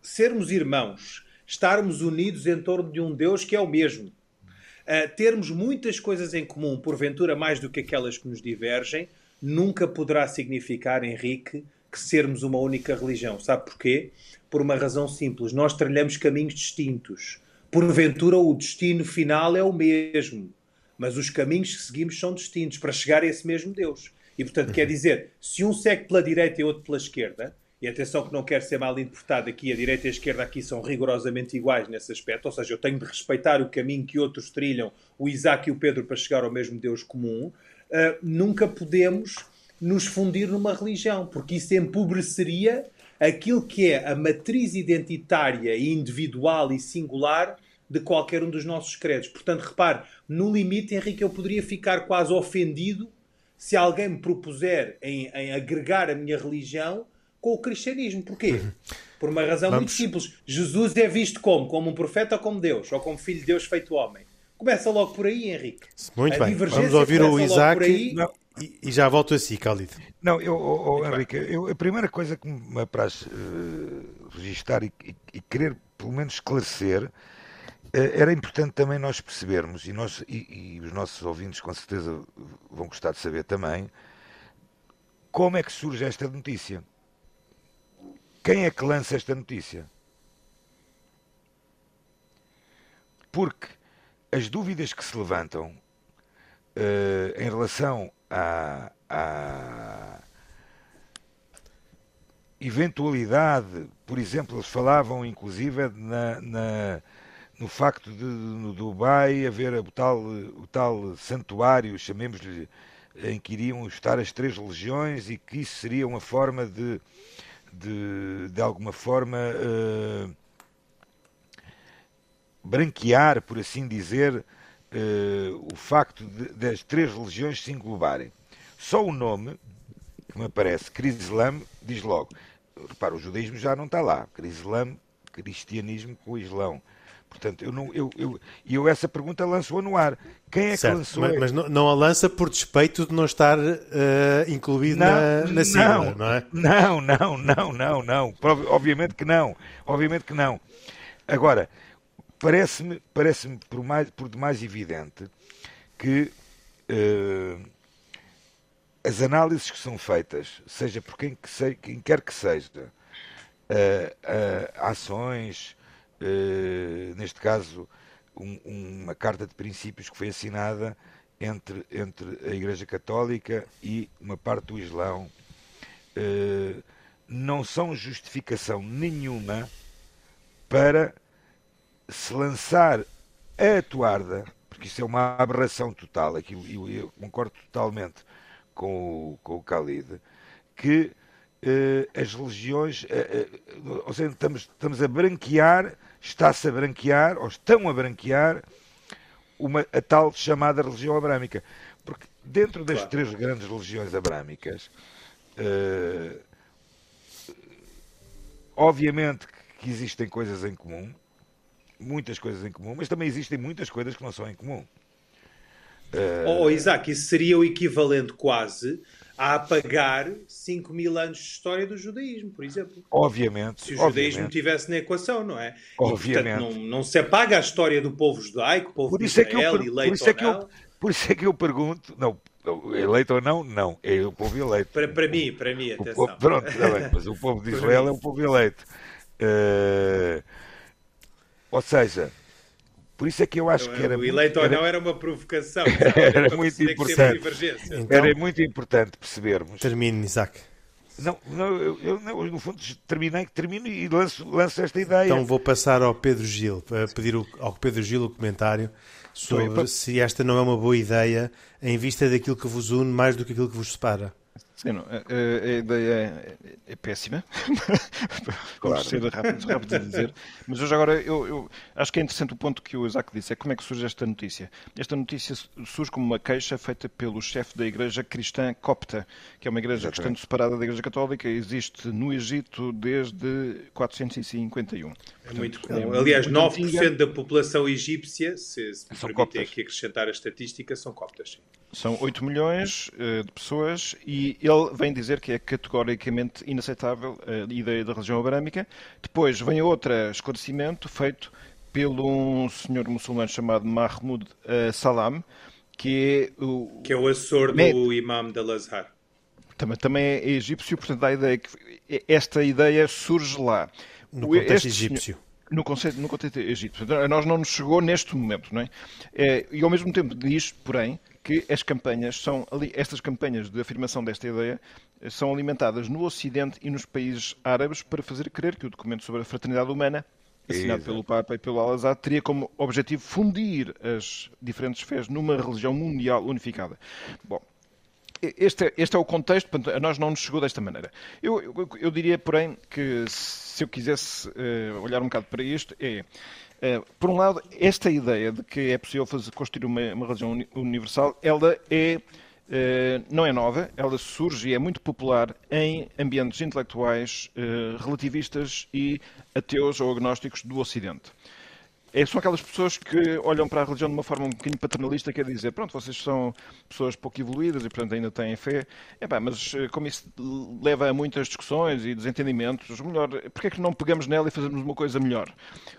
Sermos 0.00 0.50
irmãos, 0.50 1.24
estarmos 1.46 2.02
unidos 2.02 2.46
em 2.46 2.60
torno 2.60 2.90
de 2.90 3.00
um 3.00 3.14
Deus 3.14 3.44
que 3.44 3.54
é 3.54 3.60
o 3.60 3.66
mesmo. 3.66 4.08
Uh, 4.08 5.08
termos 5.16 5.50
muitas 5.50 6.00
coisas 6.00 6.34
em 6.34 6.44
comum, 6.44 6.76
porventura 6.76 7.36
mais 7.36 7.60
do 7.60 7.70
que 7.70 7.80
aquelas 7.80 8.18
que 8.18 8.26
nos 8.26 8.42
divergem, 8.42 9.08
nunca 9.40 9.86
poderá 9.86 10.26
significar, 10.26 11.04
Henrique, 11.04 11.64
que 11.90 12.00
sermos 12.00 12.42
uma 12.42 12.58
única 12.58 12.96
religião. 12.96 13.38
Sabe 13.38 13.64
porquê? 13.64 14.10
Por 14.50 14.60
uma 14.60 14.74
razão 14.74 15.06
simples. 15.06 15.52
Nós 15.52 15.74
trilhamos 15.74 16.16
caminhos 16.16 16.54
distintos. 16.54 17.40
Porventura, 17.70 18.36
o 18.36 18.54
destino 18.54 19.04
final 19.04 19.56
é 19.56 19.62
o 19.62 19.72
mesmo 19.72 20.52
mas 20.96 21.16
os 21.16 21.30
caminhos 21.30 21.76
que 21.76 21.82
seguimos 21.82 22.18
são 22.18 22.34
distintos 22.34 22.78
para 22.78 22.92
chegar 22.92 23.22
a 23.22 23.26
esse 23.26 23.46
mesmo 23.46 23.72
Deus. 23.72 24.12
E, 24.38 24.44
portanto, 24.44 24.68
uhum. 24.68 24.74
quer 24.74 24.86
dizer, 24.86 25.30
se 25.40 25.64
um 25.64 25.72
segue 25.72 26.08
pela 26.08 26.22
direita 26.22 26.60
e 26.60 26.64
outro 26.64 26.82
pela 26.82 26.96
esquerda, 26.96 27.54
e 27.80 27.88
atenção 27.88 28.24
que 28.24 28.32
não 28.32 28.44
quer 28.44 28.62
ser 28.62 28.78
mal 28.78 28.96
interpretado 28.96 29.50
aqui, 29.50 29.72
a 29.72 29.76
direita 29.76 30.06
e 30.06 30.08
a 30.08 30.12
esquerda 30.12 30.44
aqui 30.44 30.62
são 30.62 30.80
rigorosamente 30.80 31.56
iguais 31.56 31.88
nesse 31.88 32.12
aspecto, 32.12 32.46
ou 32.46 32.52
seja, 32.52 32.74
eu 32.74 32.78
tenho 32.78 32.98
de 32.98 33.04
respeitar 33.04 33.60
o 33.60 33.68
caminho 33.68 34.06
que 34.06 34.20
outros 34.20 34.50
trilham, 34.50 34.92
o 35.18 35.28
Isaac 35.28 35.68
e 35.68 35.72
o 35.72 35.76
Pedro, 35.76 36.04
para 36.04 36.16
chegar 36.16 36.44
ao 36.44 36.52
mesmo 36.52 36.78
Deus 36.78 37.02
comum, 37.02 37.46
uh, 37.46 38.18
nunca 38.22 38.68
podemos 38.68 39.34
nos 39.80 40.06
fundir 40.06 40.46
numa 40.46 40.72
religião, 40.72 41.26
porque 41.26 41.56
isso 41.56 41.74
empobreceria 41.74 42.86
aquilo 43.18 43.66
que 43.66 43.90
é 43.90 44.08
a 44.08 44.14
matriz 44.14 44.76
identitária 44.76 45.74
e 45.74 45.92
individual 45.92 46.72
e 46.72 46.78
singular 46.78 47.56
de 47.92 48.00
qualquer 48.00 48.42
um 48.42 48.48
dos 48.48 48.64
nossos 48.64 48.96
credos. 48.96 49.28
Portanto, 49.28 49.60
repare, 49.60 50.02
no 50.26 50.50
limite, 50.50 50.94
Henrique, 50.94 51.22
eu 51.22 51.28
poderia 51.28 51.62
ficar 51.62 52.06
quase 52.06 52.32
ofendido 52.32 53.12
se 53.54 53.76
alguém 53.76 54.08
me 54.08 54.18
propuser 54.18 54.96
em, 55.02 55.30
em 55.34 55.52
agregar 55.52 56.08
a 56.08 56.14
minha 56.14 56.38
religião 56.38 57.04
com 57.38 57.52
o 57.52 57.58
cristianismo. 57.58 58.22
Porquê? 58.22 58.52
Uhum. 58.52 58.72
Por 59.20 59.28
uma 59.28 59.44
razão 59.44 59.70
Vamos. 59.70 59.82
muito 59.84 59.92
simples. 59.92 60.34
Jesus 60.46 60.96
é 60.96 61.06
visto 61.06 61.38
como? 61.40 61.68
Como 61.68 61.90
um 61.90 61.94
profeta 61.94 62.36
ou 62.36 62.40
como 62.40 62.58
Deus? 62.58 62.90
Ou 62.90 62.98
como 62.98 63.18
filho 63.18 63.40
de 63.40 63.46
Deus 63.46 63.66
feito 63.66 63.94
homem? 63.94 64.24
Começa 64.56 64.90
logo 64.90 65.12
por 65.12 65.26
aí, 65.26 65.50
Henrique. 65.50 65.86
Muito 66.16 66.42
a 66.42 66.46
bem. 66.46 66.54
Vamos 66.54 66.94
ouvir 66.94 67.20
o 67.20 67.38
Isaac 67.38 67.84
e, 68.60 68.78
e, 68.82 68.90
já 68.92 69.08
volto 69.08 69.34
a 69.34 69.38
si, 69.38 69.56
Khalid. 69.56 69.90
Não, 70.22 70.40
eu, 70.40 70.54
oh, 70.54 71.00
oh, 71.00 71.06
Henrique, 71.06 71.36
eu, 71.36 71.68
a 71.68 71.74
primeira 71.74 72.08
coisa 72.08 72.36
que 72.36 72.46
me 72.48 72.80
apraz 72.80 73.22
uh, 73.22 74.28
registar 74.30 74.82
e, 74.82 74.92
e, 75.04 75.14
e, 75.34 75.40
querer 75.40 75.76
pelo 75.96 76.12
menos 76.12 76.34
esclarecer 76.34 77.10
era 77.92 78.32
importante 78.32 78.72
também 78.72 78.98
nós 78.98 79.20
percebermos, 79.20 79.86
e, 79.86 79.92
nós, 79.92 80.24
e, 80.26 80.76
e, 80.76 80.80
os 80.80 80.92
nossos 80.92 81.22
ouvintes 81.22 81.60
com 81.60 81.72
certeza 81.74 82.24
vão 82.70 82.86
gostar 82.86 83.12
de 83.12 83.18
saber 83.18 83.44
também, 83.44 83.90
como 85.30 85.56
é 85.58 85.62
que 85.62 85.70
surge 85.70 86.04
esta 86.04 86.26
notícia. 86.26 86.82
Quem 88.42 88.64
é 88.64 88.70
que 88.70 88.84
lança 88.84 89.14
esta 89.14 89.34
notícia? 89.34 89.88
Porque 93.30 93.68
as 94.30 94.48
dúvidas 94.48 94.92
que 94.92 95.04
se 95.04 95.16
levantam 95.16 95.70
uh, 96.76 97.40
em 97.40 97.44
relação 97.44 98.10
à, 98.30 98.90
à, 99.08 100.22
eventualidade, 102.58 103.88
por 104.06 104.18
exemplo, 104.18 104.56
eles 104.56 104.68
falavam 104.68 105.24
inclusive 105.24 105.88
na, 105.90 106.40
na 106.40 107.02
no 107.62 107.68
facto 107.68 108.10
de 108.10 108.24
no 108.24 108.72
Dubai 108.72 109.46
haver 109.46 109.72
o 109.74 109.88
tal, 109.88 110.18
o 110.18 110.66
tal 110.66 111.16
santuário, 111.16 111.96
chamemos-lhe, 111.96 112.68
em 113.22 113.38
que 113.38 113.52
iriam 113.52 113.86
estar 113.86 114.18
as 114.18 114.32
três 114.32 114.58
religiões 114.58 115.30
e 115.30 115.38
que 115.38 115.60
isso 115.60 115.76
seria 115.76 116.04
uma 116.04 116.18
forma 116.18 116.66
de, 116.66 117.00
de, 117.72 118.48
de 118.50 118.60
alguma 118.60 118.92
forma, 118.92 119.38
uh, 119.38 120.36
branquear, 122.64 123.40
por 123.40 123.60
assim 123.60 123.86
dizer, 123.86 124.34
uh, 124.34 125.68
o 125.72 125.76
facto 125.76 126.24
de, 126.24 126.48
das 126.54 126.82
três 126.82 127.12
religiões 127.12 127.62
se 127.62 127.70
englobarem. 127.70 128.32
Só 128.76 129.06
o 129.06 129.12
nome, 129.12 129.56
que 130.32 130.36
me 130.36 130.46
aparece, 130.46 130.90
Crislam, 130.90 131.62
diz 131.80 132.02
logo. 132.02 132.30
Repara, 132.88 133.14
o 133.14 133.20
judaísmo 133.20 133.56
já 133.56 133.76
não 133.76 133.84
está 133.84 134.00
lá. 134.00 134.26
Crislam, 134.34 134.98
cristianismo 135.30 136.16
com 136.24 136.32
o 136.32 136.38
islão. 136.38 136.82
Portanto, 137.32 137.64
eu, 137.64 137.72
não, 137.72 137.90
eu, 137.94 138.10
eu, 138.16 138.40
eu 138.68 138.88
essa 138.88 139.08
pergunta 139.08 139.46
lançou 139.46 139.80
no 139.80 139.96
ar. 139.96 140.18
Quem 140.50 140.66
é 140.66 140.76
certo, 140.76 140.92
que 140.92 140.98
lançou? 140.98 141.22
Mas, 141.22 141.38
mas 141.38 141.52
não, 141.52 141.68
não, 141.68 141.88
a 141.88 141.94
lança 141.94 142.28
por 142.28 142.50
despeito 142.50 143.06
de 143.06 143.14
não 143.14 143.24
estar 143.24 143.58
uh, 143.58 143.72
incluído 144.46 145.00
não, 145.00 145.06
na, 145.06 145.44
na 145.50 145.64
sigla, 145.64 146.04
não, 146.04 146.14
não 146.14 146.32
é? 146.32 146.46
Não, 146.52 147.00
não, 147.00 147.38
não, 147.38 147.72
não, 147.72 148.02
não. 148.02 148.34
Obviamente 148.68 149.14
que 149.14 149.24
não. 149.24 149.56
Obviamente 149.86 150.24
que 150.24 150.34
não. 150.34 150.60
Agora, 151.26 151.70
parece-me 152.38 153.02
parece 153.14 153.48
por, 153.70 153.82
mais, 153.82 154.10
por 154.10 154.28
demais 154.28 154.62
evidente 154.62 155.26
que 155.96 156.30
uh, 156.90 157.70
as 159.02 159.22
análises 159.22 159.70
que 159.70 159.78
são 159.78 159.96
feitas, 159.96 160.60
seja 160.66 161.00
por 161.00 161.16
quem, 161.16 161.34
que 161.34 161.74
quem 161.76 161.98
quer 161.98 162.20
que 162.20 162.34
seja, 162.34 162.68
uh, 163.70 164.72
ações 164.76 165.74
neste 167.16 167.40
caso, 167.40 167.88
um, 168.36 168.58
uma 169.02 169.14
carta 169.14 169.46
de 169.46 169.54
princípios 169.54 170.08
que 170.08 170.16
foi 170.16 170.28
assinada 170.28 170.96
entre, 171.40 171.84
entre 171.90 172.38
a 172.48 172.54
Igreja 172.54 172.86
Católica 172.86 173.66
e 173.82 174.08
uma 174.20 174.36
parte 174.36 174.66
do 174.66 174.78
Islão, 174.78 175.30
uh, 176.16 176.82
não 177.26 177.64
são 177.64 177.94
justificação 177.94 178.82
nenhuma 178.82 179.68
para 180.68 181.14
se 182.08 182.32
lançar 182.32 183.00
a 183.58 183.82
toarda, 183.82 184.44
porque 184.68 184.86
isso 184.86 185.00
é 185.00 185.04
uma 185.04 185.36
aberração 185.36 185.92
total, 185.92 186.36
aquilo, 186.36 186.66
eu, 186.66 186.88
eu 186.88 187.12
concordo 187.20 187.52
totalmente 187.66 188.24
com 188.74 189.32
o, 189.32 189.38
com 189.42 189.56
o 189.56 189.60
Khalid, 189.60 190.20
que 190.76 191.12
uh, 191.62 192.20
as 192.20 192.34
religiões, 192.34 193.06
ou 194.06 194.12
seja, 194.12 194.30
estamos, 194.30 194.62
estamos 194.62 195.02
a 195.02 195.08
branquear 195.08 195.96
está-se 196.22 196.68
a 196.68 196.70
branquear, 196.70 197.36
ou 197.36 197.48
estão 197.48 197.88
a 197.88 197.92
branquear, 197.92 198.62
uma, 199.58 199.86
a 199.92 200.00
tal 200.00 200.32
chamada 200.32 200.82
religião 200.82 201.16
abrâmica. 201.16 201.62
Porque 202.04 202.26
dentro 202.42 202.84
das 202.84 202.98
claro. 202.98 203.10
três 203.10 203.34
grandes 203.34 203.68
religiões 203.68 204.14
abrâmicas, 204.14 204.90
Uh, 205.56 206.40
obviamente 208.74 209.46
que 209.78 209.90
existem 209.90 210.28
coisas 210.28 210.64
em 210.64 210.74
comum, 210.74 211.12
muitas 211.98 212.38
coisas 212.38 212.64
em 212.64 212.72
comum, 212.72 212.94
mas 212.96 213.08
também 213.08 213.28
existem 213.28 213.58
muitas 213.58 213.90
coisas 213.90 214.16
que 214.16 214.22
não 214.22 214.32
são 214.32 214.48
em 214.48 214.54
comum. 214.54 214.86
Uh... 216.14 216.48
Oh, 216.60 216.70
Isaac, 216.70 217.10
isso 217.10 217.28
seria 217.28 217.58
o 217.58 217.64
equivalente 217.64 218.32
quase 218.32 219.02
a 219.36 219.54
apagar 219.54 220.30
5 220.46 220.92
mil 220.92 221.18
anos 221.18 221.38
de 221.38 221.44
história 221.44 221.86
do 221.86 221.96
judaísmo, 221.96 222.50
por 222.50 222.64
exemplo. 222.64 223.04
Obviamente. 223.10 223.82
Se 223.82 223.94
o 223.94 224.00
obviamente. 224.00 224.08
judaísmo 224.08 224.44
estivesse 224.46 224.90
na 224.90 224.96
equação, 224.96 225.44
não 225.44 225.58
é? 225.58 225.74
Obviamente. 225.98 226.48
E, 226.48 226.58
portanto, 226.58 226.78
não, 226.78 226.88
não, 226.88 227.02
se 227.02 227.18
apaga 227.18 227.56
a 227.56 227.60
história 227.60 228.00
do 228.00 228.12
povo 228.12 228.40
judaico, 228.40 228.92
povo 228.92 229.10
por 229.10 229.22
isso 229.22 229.42
de 229.42 229.48
Israel, 229.48 229.74
é 229.74 229.78
que 229.78 229.88
eu, 229.88 229.92
eleito 229.92 230.08
por 230.10 230.14
isso 230.14 230.30
é 230.30 230.34
que 230.34 230.44
eu, 230.44 230.68
Por 231.00 231.10
isso 231.10 231.32
é 231.32 231.34
que 231.34 231.46
eu 231.46 231.54
pergunto, 231.54 232.14
não, 232.18 232.38
eleito 232.94 233.34
ou 233.34 233.40
não, 233.40 233.64
não, 233.64 233.98
é 234.02 234.20
o 234.20 234.32
povo 234.32 234.56
eleito. 234.56 234.90
Para, 234.92 235.08
para 235.08 235.28
mim, 235.28 235.52
para 235.52 235.74
mim, 235.74 235.92
atenção. 235.92 236.14
Povo, 236.14 236.36
pronto, 236.38 236.68
está 236.68 236.90
bem, 236.90 237.10
mas 237.12 237.26
o 237.26 237.34
povo 237.34 237.62
de 237.62 237.70
Israel 237.74 238.08
é 238.08 238.10
o 238.10 238.18
povo 238.18 238.40
eleito. 238.40 238.84
Uh, 239.40 240.42
ou 241.70 241.80
seja, 241.80 242.30
por 243.22 243.28
isso 243.28 243.40
é 243.40 243.46
que 243.46 243.60
eu 243.60 243.70
acho 243.70 243.84
então, 243.84 243.96
que 243.96 244.02
era. 244.02 244.18
O 244.18 244.24
eleito 244.24 244.58
muito, 244.58 244.74
ou 244.74 244.80
não 244.80 244.84
era 244.84 244.98
uma 244.98 245.14
provocação. 245.14 245.84
era 246.16 246.56
muito 246.56 246.82
importante. 246.82 247.40
Então, 247.92 248.18
era 248.18 248.34
muito 248.34 248.60
importante 248.60 249.16
percebermos. 249.16 249.80
Termine, 249.80 250.24
Isaac. 250.24 250.58
Não, 251.20 251.38
não, 251.46 251.76
eu, 251.76 252.00
eu 252.02 252.20
não, 252.20 252.44
no 252.46 252.58
fundo 252.58 252.82
terminei, 253.06 253.46
termino 253.46 253.86
e 253.86 254.08
lanço, 254.08 254.44
lanço 254.50 254.82
esta 254.82 255.00
ideia. 255.00 255.26
Então 255.26 255.46
vou 255.46 255.60
passar 255.60 256.02
ao 256.02 256.12
Pedro 256.16 256.44
Gil, 256.44 256.82
para 256.82 257.06
pedir 257.06 257.36
ao 257.60 257.72
Pedro 257.74 258.02
Gil 258.02 258.24
o 258.24 258.30
comentário 258.30 258.90
sobre 259.32 259.66
então, 259.66 259.86
se 259.86 260.18
esta 260.18 260.42
não 260.42 260.58
é 260.58 260.60
uma 260.60 260.76
boa 260.76 260.96
ideia 260.96 261.52
em 261.80 261.96
vista 261.96 262.28
daquilo 262.28 262.56
que 262.56 262.66
vos 262.66 262.90
une 262.90 263.12
mais 263.12 263.36
do 263.36 263.44
que 263.44 263.52
aquilo 263.52 263.70
que 263.70 263.76
vos 263.76 263.92
separa. 263.92 264.34
Sim, 264.82 264.94
não, 264.94 265.02
a, 265.02 265.64
a, 265.64 265.78
ideia 265.78 266.56
é, 266.66 266.92
é 266.92 266.96
péssima, 266.96 267.44
claro. 268.80 269.04
ser 269.04 269.22
rápido, 269.22 269.64
rápido 269.64 269.96
de 269.96 270.06
dizer, 270.06 270.34
mas 270.66 270.80
hoje 270.80 270.92
agora 270.92 271.22
eu, 271.22 271.46
eu, 271.46 271.70
acho 271.94 272.12
que 272.12 272.18
é 272.18 272.22
interessante 272.24 272.52
o 272.52 272.56
ponto 272.56 272.82
que 272.82 272.96
o 272.96 273.06
Isaac 273.06 273.30
disse, 273.32 273.52
é 273.52 273.56
como 273.56 273.72
é 273.72 273.76
que 273.76 273.84
surge 273.84 274.04
esta 274.04 274.26
notícia. 274.26 274.68
Esta 274.98 275.14
notícia 275.14 275.54
surge 275.86 276.10
como 276.10 276.26
uma 276.26 276.40
queixa 276.40 276.76
feita 276.76 277.08
pelo 277.08 277.40
chefe 277.40 277.78
da 277.78 277.86
igreja 277.86 278.24
cristã 278.24 278.74
copta, 278.74 279.24
que 279.60 279.68
é 279.68 279.70
uma 279.70 279.78
igreja 279.78 280.10
cristã 280.10 280.34
separada 280.34 280.76
da 280.76 280.82
igreja 280.82 281.00
católica, 281.00 281.48
existe 281.48 282.08
no 282.08 282.32
Egito 282.32 282.92
desde 282.92 283.82
451. 283.94 285.12
É 285.44 285.52
muito 285.54 285.78
comum. 285.78 286.12
Aliás, 286.12 286.48
9% 286.48 287.16
da 287.16 287.28
população 287.28 287.88
egípcia, 287.88 288.56
se, 288.56 288.92
se 288.94 289.06
me 289.12 289.32
permitem 289.32 289.62
aqui 289.62 289.82
acrescentar 289.82 290.26
a 290.26 290.32
estatística, 290.32 290.96
são 290.96 291.12
coptas. 291.12 291.60
São 291.92 292.16
8 292.22 292.42
milhões 292.42 293.08
uh, 293.08 293.44
de 293.44 293.52
pessoas 293.52 294.16
e 294.26 294.56
ele 294.62 294.71
vem 294.94 295.12
dizer 295.12 295.40
que 295.40 295.52
é 295.52 295.58
categoricamente 295.58 296.64
inaceitável 296.66 297.38
a 297.46 297.72
ideia 297.72 298.04
da 298.04 298.12
religião 298.12 298.38
abrâmica. 298.38 298.86
Depois 299.22 299.60
vem 299.60 299.80
outro 299.82 300.12
esclarecimento 300.30 301.08
feito 301.08 301.52
pelo 301.92 302.26
um 302.26 302.68
senhor 302.68 303.06
muçulmano 303.08 303.48
chamado 303.48 303.84
Mahmoud 303.84 304.44
uh, 304.44 304.92
Salam, 304.92 305.44
que 305.96 306.52
é 306.58 306.64
o... 306.64 307.00
Que 307.04 307.12
é 307.12 307.16
o 307.16 307.28
assessor 307.28 307.72
do 307.72 308.12
imam 308.12 308.50
de 308.50 308.58
Al-Azhar. 308.58 309.12
Também, 309.76 309.96
também 309.96 310.24
é 310.24 310.48
egípcio, 310.48 310.96
portanto 310.96 311.20
dá 311.20 311.28
a 311.28 311.32
ideia 311.32 311.58
que 311.58 311.68
esta 312.28 312.62
ideia 312.62 313.06
surge 313.08 313.60
lá. 313.60 313.90
No 314.32 314.48
contexto 314.48 314.86
egípcio. 314.86 315.34
Senhor, 315.34 315.40
no, 315.70 315.84
conceito, 315.84 316.20
no 316.20 316.28
contexto 316.28 316.58
egípcio. 316.58 317.06
A 317.14 317.28
nós 317.28 317.44
não 317.44 317.58
nos 317.58 317.68
chegou 317.68 318.00
neste 318.00 318.36
momento, 318.36 318.74
não 318.74 318.82
é? 318.82 318.88
é 319.34 319.66
e 319.70 319.82
ao 319.82 319.90
mesmo 319.90 320.12
tempo 320.12 320.34
diz, 320.34 320.72
porém, 320.72 321.18
que 321.42 321.64
as 321.68 321.82
campanhas 321.82 322.40
são 322.40 322.66
estas 322.94 323.20
campanhas 323.20 323.70
de 323.70 323.80
afirmação 323.80 324.22
desta 324.22 324.46
ideia 324.46 324.80
eh, 325.20 325.30
são 325.30 325.52
alimentadas 325.52 326.08
no 326.08 326.22
Ocidente 326.22 326.78
e 326.82 326.90
nos 326.90 327.04
países 327.04 327.56
árabes 327.64 328.02
para 328.02 328.22
fazer 328.22 328.50
crer 328.50 328.76
que 328.76 328.86
o 328.86 328.90
documento 328.90 329.24
sobre 329.24 329.42
a 329.42 329.44
fraternidade 329.44 329.90
humana 329.90 330.24
assinado 330.68 331.00
Exato. 331.00 331.04
pelo 331.04 331.24
Papa 331.24 331.54
e 331.54 331.58
pelo 331.58 331.80
Al-Azhar, 331.80 332.14
teria 332.16 332.40
como 332.40 332.70
objetivo 332.78 333.22
fundir 333.22 333.94
as 334.00 334.50
diferentes 334.60 335.02
fés 335.02 335.28
numa 335.28 335.56
religião 335.56 335.92
mundial 335.92 336.44
unificada. 336.44 336.98
Bom, 337.42 337.60
este 338.40 338.86
é, 338.86 338.94
este 338.96 339.16
é 339.16 339.18
o 339.18 339.24
contexto, 339.24 339.68
portanto, 339.68 339.94
a 339.94 340.00
nós 340.00 340.18
não 340.18 340.30
nos 340.30 340.40
chegou 340.40 340.60
desta 340.60 340.80
maneira. 340.80 341.10
Eu, 341.42 341.62
eu, 341.62 341.88
eu 342.00 342.10
diria, 342.10 342.38
porém, 342.38 342.76
que 342.90 343.24
se 343.28 343.84
eu 343.84 343.88
quisesse 343.88 344.48
uh, 344.48 345.00
olhar 345.02 345.20
um 345.20 345.26
bocado 345.26 345.46
para 345.46 345.62
isto, 345.62 345.94
é 346.00 346.24
por 347.18 347.30
um 347.30 347.36
lado, 347.36 347.62
esta 347.78 348.10
ideia 348.10 348.50
de 348.50 348.62
que 348.62 348.90
é 348.90 348.98
possível 348.98 349.24
fazer, 349.24 349.52
construir 349.52 349.84
uma, 349.86 350.00
uma 350.14 350.26
religião 350.26 350.58
universal, 350.74 351.38
ela 351.40 351.78
é, 351.88 352.20
uh, 352.68 353.24
não 353.30 353.46
é 353.46 353.52
nova, 353.52 353.90
ela 353.96 354.18
surge 354.18 354.70
e 354.70 354.74
é 354.74 354.78
muito 354.78 355.00
popular 355.00 355.54
em 355.70 356.08
ambientes 356.18 356.60
intelectuais 356.60 357.50
uh, 357.56 358.02
relativistas 358.02 358.88
e 358.92 359.20
ateus 359.54 360.00
ou 360.00 360.10
agnósticos 360.10 360.62
do 360.64 360.78
Ocidente 360.78 361.30
é, 362.12 362.26
são 362.26 362.38
aquelas 362.38 362.60
pessoas 362.60 362.98
que 362.98 363.38
olham 363.42 363.66
para 363.66 363.80
a 363.80 363.84
religião 363.84 364.08
de 364.08 364.14
uma 364.14 364.22
forma 364.22 364.44
um 364.44 364.50
bocadinho 364.50 364.78
paternalista, 364.78 365.32
quer 365.32 365.46
dizer, 365.46 365.72
pronto, 365.72 365.92
vocês 365.92 366.16
são 366.16 366.52
pessoas 366.88 367.16
pouco 367.16 367.40
evoluídas 367.40 367.84
e, 367.84 367.88
portanto, 367.88 368.14
ainda 368.14 368.30
têm 368.30 368.54
fé. 368.54 368.86
Epá, 369.20 369.40
mas 369.40 369.74
eh, 369.74 369.88
como 369.88 370.06
isso 370.06 370.30
leva 370.82 371.08
a 371.08 371.14
muitas 371.14 371.48
discussões 371.48 372.04
e 372.04 372.14
desentendimentos, 372.14 373.00
melhor, 373.00 373.28
porquê 373.50 373.68
é 373.68 373.70
que 373.70 373.80
não 373.80 373.92
pegamos 373.94 374.26
nela 374.26 374.48
e 374.48 374.50
fazemos 374.50 374.82
uma 374.82 374.94
coisa 374.94 375.18
melhor? 375.18 375.50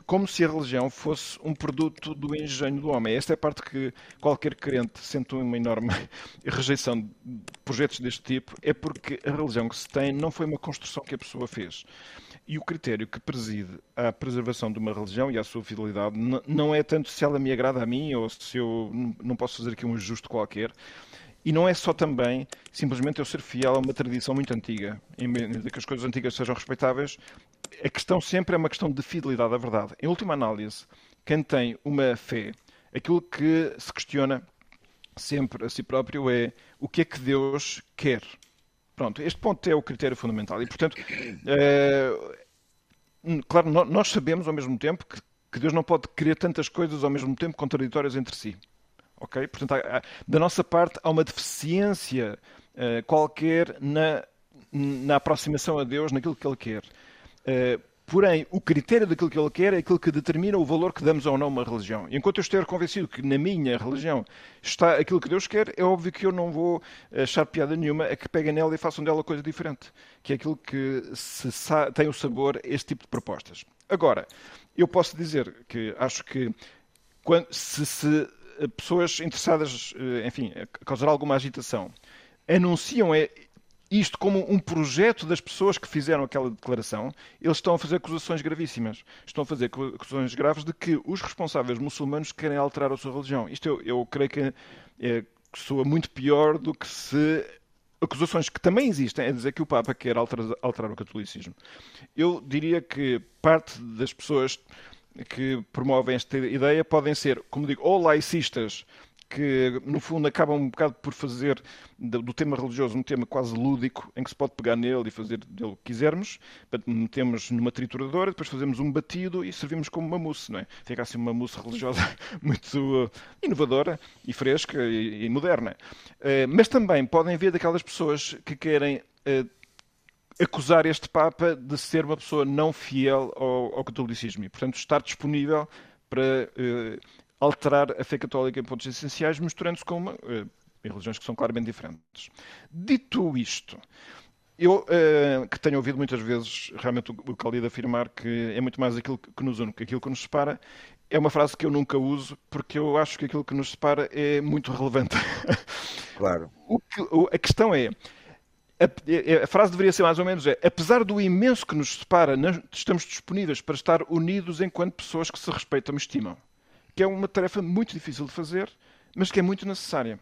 Como 0.05 0.27
se 0.27 0.43
a 0.45 0.47
religião 0.47 0.89
fosse 0.89 1.39
um 1.43 1.53
produto 1.53 2.13
do 2.13 2.35
engenho 2.35 2.79
do 2.79 2.89
homem. 2.89 3.15
Esta 3.15 3.33
é 3.33 3.35
a 3.35 3.37
parte 3.37 3.63
que 3.63 3.91
qualquer 4.21 4.55
crente 4.55 4.99
sente 4.99 5.33
uma 5.33 5.57
enorme 5.57 5.89
rejeição 6.45 7.01
de 7.01 7.09
projetos 7.65 7.99
deste 7.99 8.21
tipo, 8.21 8.53
é 8.61 8.73
porque 8.73 9.19
a 9.25 9.31
religião 9.31 9.67
que 9.67 9.75
se 9.75 9.87
tem 9.87 10.11
não 10.11 10.29
foi 10.29 10.45
uma 10.45 10.59
construção 10.59 11.03
que 11.03 11.15
a 11.15 11.17
pessoa 11.17 11.47
fez. 11.47 11.85
E 12.45 12.57
o 12.57 12.61
critério 12.61 13.07
que 13.07 13.19
preside 13.19 13.79
à 13.95 14.11
preservação 14.11 14.71
de 14.71 14.77
uma 14.77 14.93
religião 14.93 15.31
e 15.31 15.37
à 15.37 15.43
sua 15.43 15.63
fidelidade 15.63 16.17
não 16.45 16.75
é 16.75 16.83
tanto 16.83 17.09
se 17.09 17.23
ela 17.23 17.39
me 17.39 17.51
agrada 17.51 17.81
a 17.81 17.85
mim 17.85 18.13
ou 18.15 18.29
se 18.29 18.57
eu 18.57 18.91
não 19.23 19.35
posso 19.35 19.57
fazer 19.57 19.71
aqui 19.71 19.85
um 19.85 19.95
ajuste 19.95 20.27
qualquer. 20.27 20.71
E 21.45 21.51
não 21.51 21.67
é 21.67 21.73
só 21.73 21.93
também 21.93 22.47
simplesmente 22.71 23.19
eu 23.19 23.25
ser 23.25 23.41
fiel 23.41 23.75
a 23.75 23.79
uma 23.79 23.93
tradição 23.93 24.33
muito 24.33 24.53
antiga, 24.53 25.01
em 25.17 25.31
de 25.31 25.69
que 25.69 25.79
as 25.79 25.85
coisas 25.85 26.05
antigas 26.05 26.35
sejam 26.35 26.55
respeitáveis. 26.55 27.17
A 27.83 27.89
questão 27.89 28.19
sempre 28.19 28.55
é 28.55 28.57
uma 28.57 28.69
questão 28.69 28.91
de 28.91 29.01
fidelidade 29.01 29.53
à 29.53 29.57
verdade. 29.57 29.93
Em 30.01 30.07
última 30.07 30.33
análise, 30.33 30.85
quem 31.25 31.43
tem 31.43 31.77
uma 31.83 32.15
fé, 32.15 32.51
aquilo 32.93 33.21
que 33.21 33.73
se 33.77 33.91
questiona 33.91 34.45
sempre 35.15 35.65
a 35.65 35.69
si 35.69 35.83
próprio 35.83 36.29
é 36.29 36.51
o 36.79 36.87
que 36.87 37.01
é 37.01 37.05
que 37.05 37.19
Deus 37.19 37.81
quer 37.95 38.21
Pronto, 38.95 39.21
este 39.21 39.39
ponto 39.39 39.67
é 39.67 39.75
o 39.75 39.81
critério 39.81 40.15
fundamental. 40.15 40.61
E, 40.61 40.67
portanto, 40.67 40.95
é, 41.47 42.11
claro, 43.47 43.69
nós 43.85 44.09
sabemos 44.09 44.47
ao 44.47 44.53
mesmo 44.53 44.77
tempo 44.77 45.05
que, 45.05 45.19
que, 45.51 45.59
Deus 45.59 45.73
não 45.73 45.83
pode 45.83 46.07
querer 46.15 46.35
tantas 46.35 46.69
coisas 46.69 47.03
ao 47.03 47.09
mesmo 47.09 47.35
tempo 47.35 47.55
contraditórias 47.57 48.15
entre 48.15 48.35
si. 48.35 48.55
Ok? 49.19 49.47
Portanto, 49.47 49.73
há, 49.73 49.97
há, 49.97 50.01
da 50.27 50.39
nossa 50.39 50.63
parte, 50.63 50.99
há 51.01 51.09
uma 51.09 51.23
deficiência 51.23 52.37
uh, 52.75 53.03
qualquer 53.05 53.77
na, 53.81 54.23
na 54.71 55.15
aproximação 55.15 55.79
a 55.79 55.83
Deus, 55.83 56.11
naquilo 56.11 56.35
que 56.35 56.47
Ele 56.47 56.55
quer. 56.55 56.83
Uh, 57.45 57.81
Porém, 58.05 58.45
o 58.51 58.59
critério 58.59 59.07
daquilo 59.07 59.29
que 59.29 59.39
ele 59.39 59.49
quer 59.49 59.73
é 59.73 59.77
aquilo 59.77 59.97
que 59.97 60.11
determina 60.11 60.57
o 60.57 60.65
valor 60.65 60.93
que 60.93 61.03
damos 61.03 61.25
ou 61.25 61.37
não 61.37 61.47
a 61.47 61.49
uma 61.49 61.63
religião. 61.63 62.07
Enquanto 62.11 62.37
eu 62.37 62.41
estiver 62.41 62.65
convencido 62.65 63.07
que 63.07 63.21
na 63.21 63.37
minha 63.37 63.77
religião 63.77 64.25
está 64.61 64.97
aquilo 64.97 65.21
que 65.21 65.29
Deus 65.29 65.47
quer, 65.47 65.73
é 65.77 65.83
óbvio 65.83 66.11
que 66.11 66.25
eu 66.25 66.31
não 66.31 66.51
vou 66.51 66.81
achar 67.11 67.45
piada 67.45 67.75
nenhuma 67.75 68.05
a 68.05 68.15
que 68.15 68.27
peguem 68.27 68.51
nela 68.51 68.75
e 68.75 68.77
façam 68.77 69.03
dela 69.03 69.23
coisa 69.23 69.41
diferente. 69.41 69.91
Que 70.21 70.33
é 70.33 70.35
aquilo 70.35 70.57
que 70.57 71.01
tem 71.95 72.07
o 72.07 72.13
sabor 72.13 72.59
este 72.63 72.87
tipo 72.87 73.03
de 73.03 73.07
propostas. 73.07 73.63
Agora, 73.87 74.27
eu 74.77 74.87
posso 74.87 75.15
dizer 75.15 75.65
que 75.67 75.95
acho 75.97 76.23
que 76.25 76.53
quando, 77.23 77.47
se, 77.51 77.85
se 77.85 78.27
pessoas 78.75 79.19
interessadas, 79.19 79.93
eh, 79.97 80.27
enfim, 80.27 80.51
causar 80.85 81.07
alguma 81.07 81.35
agitação, 81.35 81.91
anunciam 82.47 83.13
é 83.15 83.29
isto 83.99 84.17
como 84.17 84.45
um 84.51 84.57
projeto 84.57 85.25
das 85.25 85.39
pessoas 85.39 85.77
que 85.77 85.87
fizeram 85.87 86.23
aquela 86.23 86.49
declaração, 86.49 87.11
eles 87.41 87.57
estão 87.57 87.75
a 87.75 87.79
fazer 87.79 87.97
acusações 87.97 88.41
gravíssimas. 88.41 89.03
Estão 89.25 89.43
a 89.43 89.45
fazer 89.45 89.65
acusações 89.65 90.33
graves 90.33 90.63
de 90.63 90.73
que 90.73 90.99
os 91.05 91.21
responsáveis 91.21 91.77
muçulmanos 91.77 92.31
querem 92.31 92.57
alterar 92.57 92.91
a 92.91 92.97
sua 92.97 93.11
religião. 93.11 93.47
Isto 93.47 93.67
eu, 93.67 93.81
eu 93.81 94.05
creio 94.05 94.29
que, 94.29 94.53
é, 94.99 95.23
soa 95.55 95.83
muito 95.83 96.09
pior 96.09 96.57
do 96.57 96.73
que 96.73 96.87
se 96.87 97.45
acusações 98.01 98.49
que 98.49 98.59
também 98.59 98.89
existem, 98.89 99.25
é 99.25 99.31
dizer 99.31 99.53
que 99.53 99.61
o 99.61 99.65
Papa 99.65 99.93
quer 99.93 100.17
alterar, 100.17 100.47
alterar 100.61 100.91
o 100.91 100.95
catolicismo. 100.95 101.53
Eu 102.15 102.43
diria 102.45 102.81
que 102.81 103.21
parte 103.41 103.79
das 103.79 104.11
pessoas 104.11 104.59
que 105.29 105.63
promovem 105.71 106.15
esta 106.15 106.37
ideia 106.37 106.83
podem 106.83 107.13
ser, 107.13 107.41
como 107.49 107.67
digo, 107.67 107.81
ou 107.83 108.01
laicistas 108.01 108.85
que, 109.33 109.81
no 109.83 109.99
fundo, 109.99 110.27
acabam 110.27 110.57
um 110.57 110.69
bocado 110.69 110.93
por 110.93 111.11
fazer 111.11 111.61
do 111.97 112.33
tema 112.33 112.55
religioso 112.55 112.95
um 112.95 113.01
tema 113.01 113.25
quase 113.25 113.55
lúdico, 113.55 114.11
em 114.15 114.23
que 114.23 114.29
se 114.29 114.35
pode 114.35 114.53
pegar 114.55 114.75
nele 114.75 115.07
e 115.07 115.11
fazer 115.11 115.43
dele 115.43 115.71
o 115.71 115.75
que 115.75 115.85
quisermos. 115.85 116.39
Metemos 116.85 117.49
numa 117.49 117.71
trituradora, 117.71 118.31
depois 118.31 118.47
fazemos 118.47 118.79
um 118.79 118.91
batido 118.91 119.43
e 119.43 119.51
servimos 119.51 119.89
como 119.89 120.05
uma 120.05 120.19
mousse, 120.19 120.51
não 120.51 120.59
é? 120.59 120.67
Fica 120.85 121.01
assim 121.01 121.17
uma 121.17 121.33
mousse 121.33 121.59
religiosa 121.59 121.99
muito 122.41 123.11
inovadora 123.41 123.99
e 124.27 124.31
fresca 124.33 124.77
e, 124.83 125.27
moderna. 125.29 125.75
Uh, 126.19 126.47
mas 126.47 126.67
também 126.67 127.03
podem 127.05 127.35
ver 127.35 127.51
daquelas 127.51 127.81
pessoas 127.81 128.37
que 128.45 128.55
querem 128.55 128.97
uh, 128.97 129.49
acusar 130.39 130.85
este 130.85 131.09
Papa 131.09 131.55
de 131.55 131.77
ser 131.77 132.05
uma 132.05 132.17
pessoa 132.17 132.45
não 132.45 132.71
fiel 132.71 133.33
ao, 133.35 133.83
catolicismo 133.83 134.43
e, 134.43 134.49
portanto, 134.49 134.75
estar 134.75 135.01
disponível 135.01 135.67
para 136.07 136.49
uh, 136.55 137.23
alterar 137.43 137.91
a 137.99 138.03
fé 138.03 138.17
católica 138.17 138.59
em 138.59 138.63
pontos 138.63 138.85
essenciais, 138.85 139.39
misturando-se 139.39 139.85
com 139.85 139.97
uma, 139.97 140.11
uh, 140.13 140.49
em 140.83 140.89
religiões 140.89 141.17
que 141.17 141.25
são 141.25 141.35
claramente 141.35 141.65
diferentes. 141.65 142.29
Dito 142.71 143.37
isto, 143.37 143.77
eu, 144.57 144.85
uh, 144.85 145.47
que 145.47 145.59
tenho 145.59 145.77
ouvido 145.77 145.97
muitas 145.97 146.19
vezes 146.19 146.71
realmente 146.77 147.11
o, 147.11 147.15
o 147.27 147.33
Khalid 147.33 147.65
afirmar 147.65 148.09
que 148.09 148.53
é 148.55 148.61
muito 148.61 148.79
mais 148.79 148.95
aquilo 148.95 149.17
que 149.17 149.43
nos 149.43 149.59
une 149.59 149.73
que 149.73 149.83
aquilo 149.83 150.01
que 150.01 150.09
nos 150.09 150.21
separa, 150.21 150.59
é 151.09 151.19
uma 151.19 151.29
frase 151.29 151.55
que 151.55 151.65
eu 151.65 151.71
nunca 151.71 151.97
uso 151.97 152.37
porque 152.49 152.77
eu 152.77 152.97
acho 152.97 153.17
que 153.17 153.25
aquilo 153.25 153.43
que 153.43 153.53
nos 153.53 153.71
separa 153.71 154.09
é 154.11 154.41
muito 154.41 154.71
relevante. 154.71 155.15
Claro. 156.15 156.51
Que, 156.91 157.01
a 157.35 157.39
questão 157.39 157.73
é, 157.73 157.89
a, 158.79 159.43
a, 159.43 159.47
frase 159.47 159.71
deveria 159.71 159.91
ser 159.91 160.03
mais 160.03 160.19
ou 160.19 160.25
menos 160.25 160.45
é, 160.45 160.57
apesar 160.63 161.03
do 161.03 161.19
imenso 161.19 161.65
que 161.65 161.75
nos 161.75 161.97
separa, 161.97 162.35
estamos 162.71 163.03
disponíveis 163.03 163.61
para 163.61 163.73
estar 163.73 164.03
unidos 164.07 164.61
enquanto 164.61 164.93
pessoas 164.93 165.31
que 165.31 165.39
se 165.39 165.49
respeitam 165.49 165.95
e 165.95 165.97
estimam. 165.97 166.37
Que 166.95 167.03
é 167.03 167.07
uma 167.07 167.27
tarefa 167.27 167.61
muito 167.61 167.93
difícil 167.93 168.25
de 168.25 168.31
fazer, 168.31 168.69
mas 169.15 169.31
que 169.31 169.39
é 169.39 169.43
muito 169.43 169.65
necessária. 169.67 170.19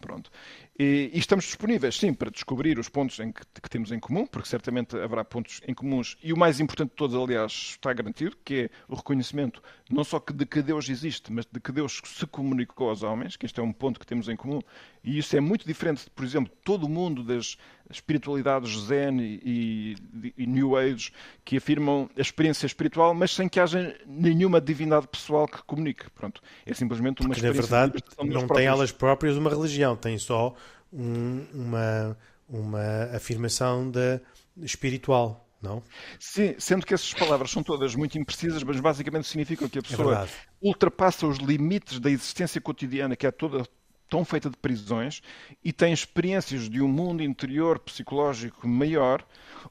Pronto. 0.00 0.30
E, 0.76 1.08
e, 1.14 1.18
estamos 1.20 1.44
disponíveis, 1.44 1.96
sim, 1.96 2.12
para 2.12 2.30
descobrir 2.30 2.80
os 2.80 2.88
pontos 2.88 3.20
em 3.20 3.30
que, 3.30 3.42
que, 3.62 3.70
temos 3.70 3.92
em 3.92 4.00
comum, 4.00 4.26
porque 4.26 4.48
certamente 4.48 4.96
haverá 4.96 5.24
pontos 5.24 5.60
em 5.68 5.72
comuns, 5.72 6.16
e 6.20 6.32
o 6.32 6.36
mais 6.36 6.58
importante 6.58 6.90
de 6.90 6.96
todos, 6.96 7.14
aliás, 7.14 7.52
está 7.52 7.92
garantido, 7.92 8.36
que 8.44 8.54
é 8.54 8.70
o 8.88 8.96
reconhecimento 8.96 9.62
não 9.88 10.02
só 10.02 10.20
de 10.34 10.44
que 10.44 10.62
Deus 10.62 10.88
existe, 10.88 11.32
mas 11.32 11.46
de 11.46 11.60
que 11.60 11.70
Deus 11.70 12.02
se 12.04 12.26
comunicou 12.26 12.88
aos 12.88 13.04
homens, 13.04 13.36
que 13.36 13.46
este 13.46 13.60
é 13.60 13.62
um 13.62 13.72
ponto 13.72 14.00
que 14.00 14.06
temos 14.06 14.28
em 14.28 14.34
comum, 14.34 14.60
e 15.04 15.16
isso 15.16 15.36
é 15.36 15.40
muito 15.40 15.64
diferente 15.64 16.04
de, 16.04 16.10
por 16.10 16.24
exemplo, 16.24 16.52
todo 16.64 16.86
o 16.86 16.88
mundo 16.88 17.22
das 17.22 17.56
espiritualidades 17.90 18.76
zen 18.86 19.20
e, 19.20 19.96
e, 20.24 20.34
e 20.38 20.46
New 20.46 20.76
Age, 20.76 21.12
que 21.44 21.56
afirmam 21.56 22.08
a 22.16 22.20
experiência 22.20 22.66
espiritual, 22.66 23.14
mas 23.14 23.32
sem 23.32 23.48
que 23.48 23.60
haja 23.60 23.96
nenhuma 24.06 24.60
divindade 24.60 25.06
pessoal 25.06 25.46
que 25.46 25.62
comunique. 25.64 26.10
Pronto, 26.10 26.40
é 26.64 26.72
simplesmente 26.72 27.20
uma 27.20 27.28
porque, 27.28 27.46
experiência. 27.46 27.76
Na 27.76 27.86
verdade, 27.86 28.04
não 28.24 28.48
tem 28.48 28.66
elas 28.66 28.90
próprias 28.90 29.36
uma 29.36 29.50
religião, 29.50 29.94
tem 29.94 30.18
só 30.18 30.54
um, 30.94 31.44
uma, 31.52 32.16
uma 32.48 33.04
afirmação 33.14 33.90
de, 33.90 34.20
espiritual, 34.58 35.48
não? 35.60 35.82
Sim, 36.18 36.54
sendo 36.58 36.86
que 36.86 36.94
essas 36.94 37.12
palavras 37.12 37.50
são 37.50 37.62
todas 37.62 37.94
muito 37.94 38.16
imprecisas, 38.18 38.62
mas 38.62 38.78
basicamente 38.78 39.26
significam 39.26 39.68
que 39.68 39.78
a 39.78 39.80
é 39.80 39.82
pessoa 39.82 40.24
é 40.24 40.28
ultrapassa 40.60 41.26
os 41.26 41.38
limites 41.38 41.98
da 41.98 42.10
existência 42.10 42.60
cotidiana, 42.60 43.16
que 43.16 43.26
é 43.26 43.30
toda 43.30 43.66
tão 44.14 44.24
feita 44.24 44.48
de 44.48 44.56
prisões, 44.56 45.20
e 45.64 45.72
tem 45.72 45.92
experiências 45.92 46.70
de 46.70 46.80
um 46.80 46.86
mundo 46.86 47.20
interior 47.20 47.80
psicológico 47.80 48.68
maior, 48.68 49.26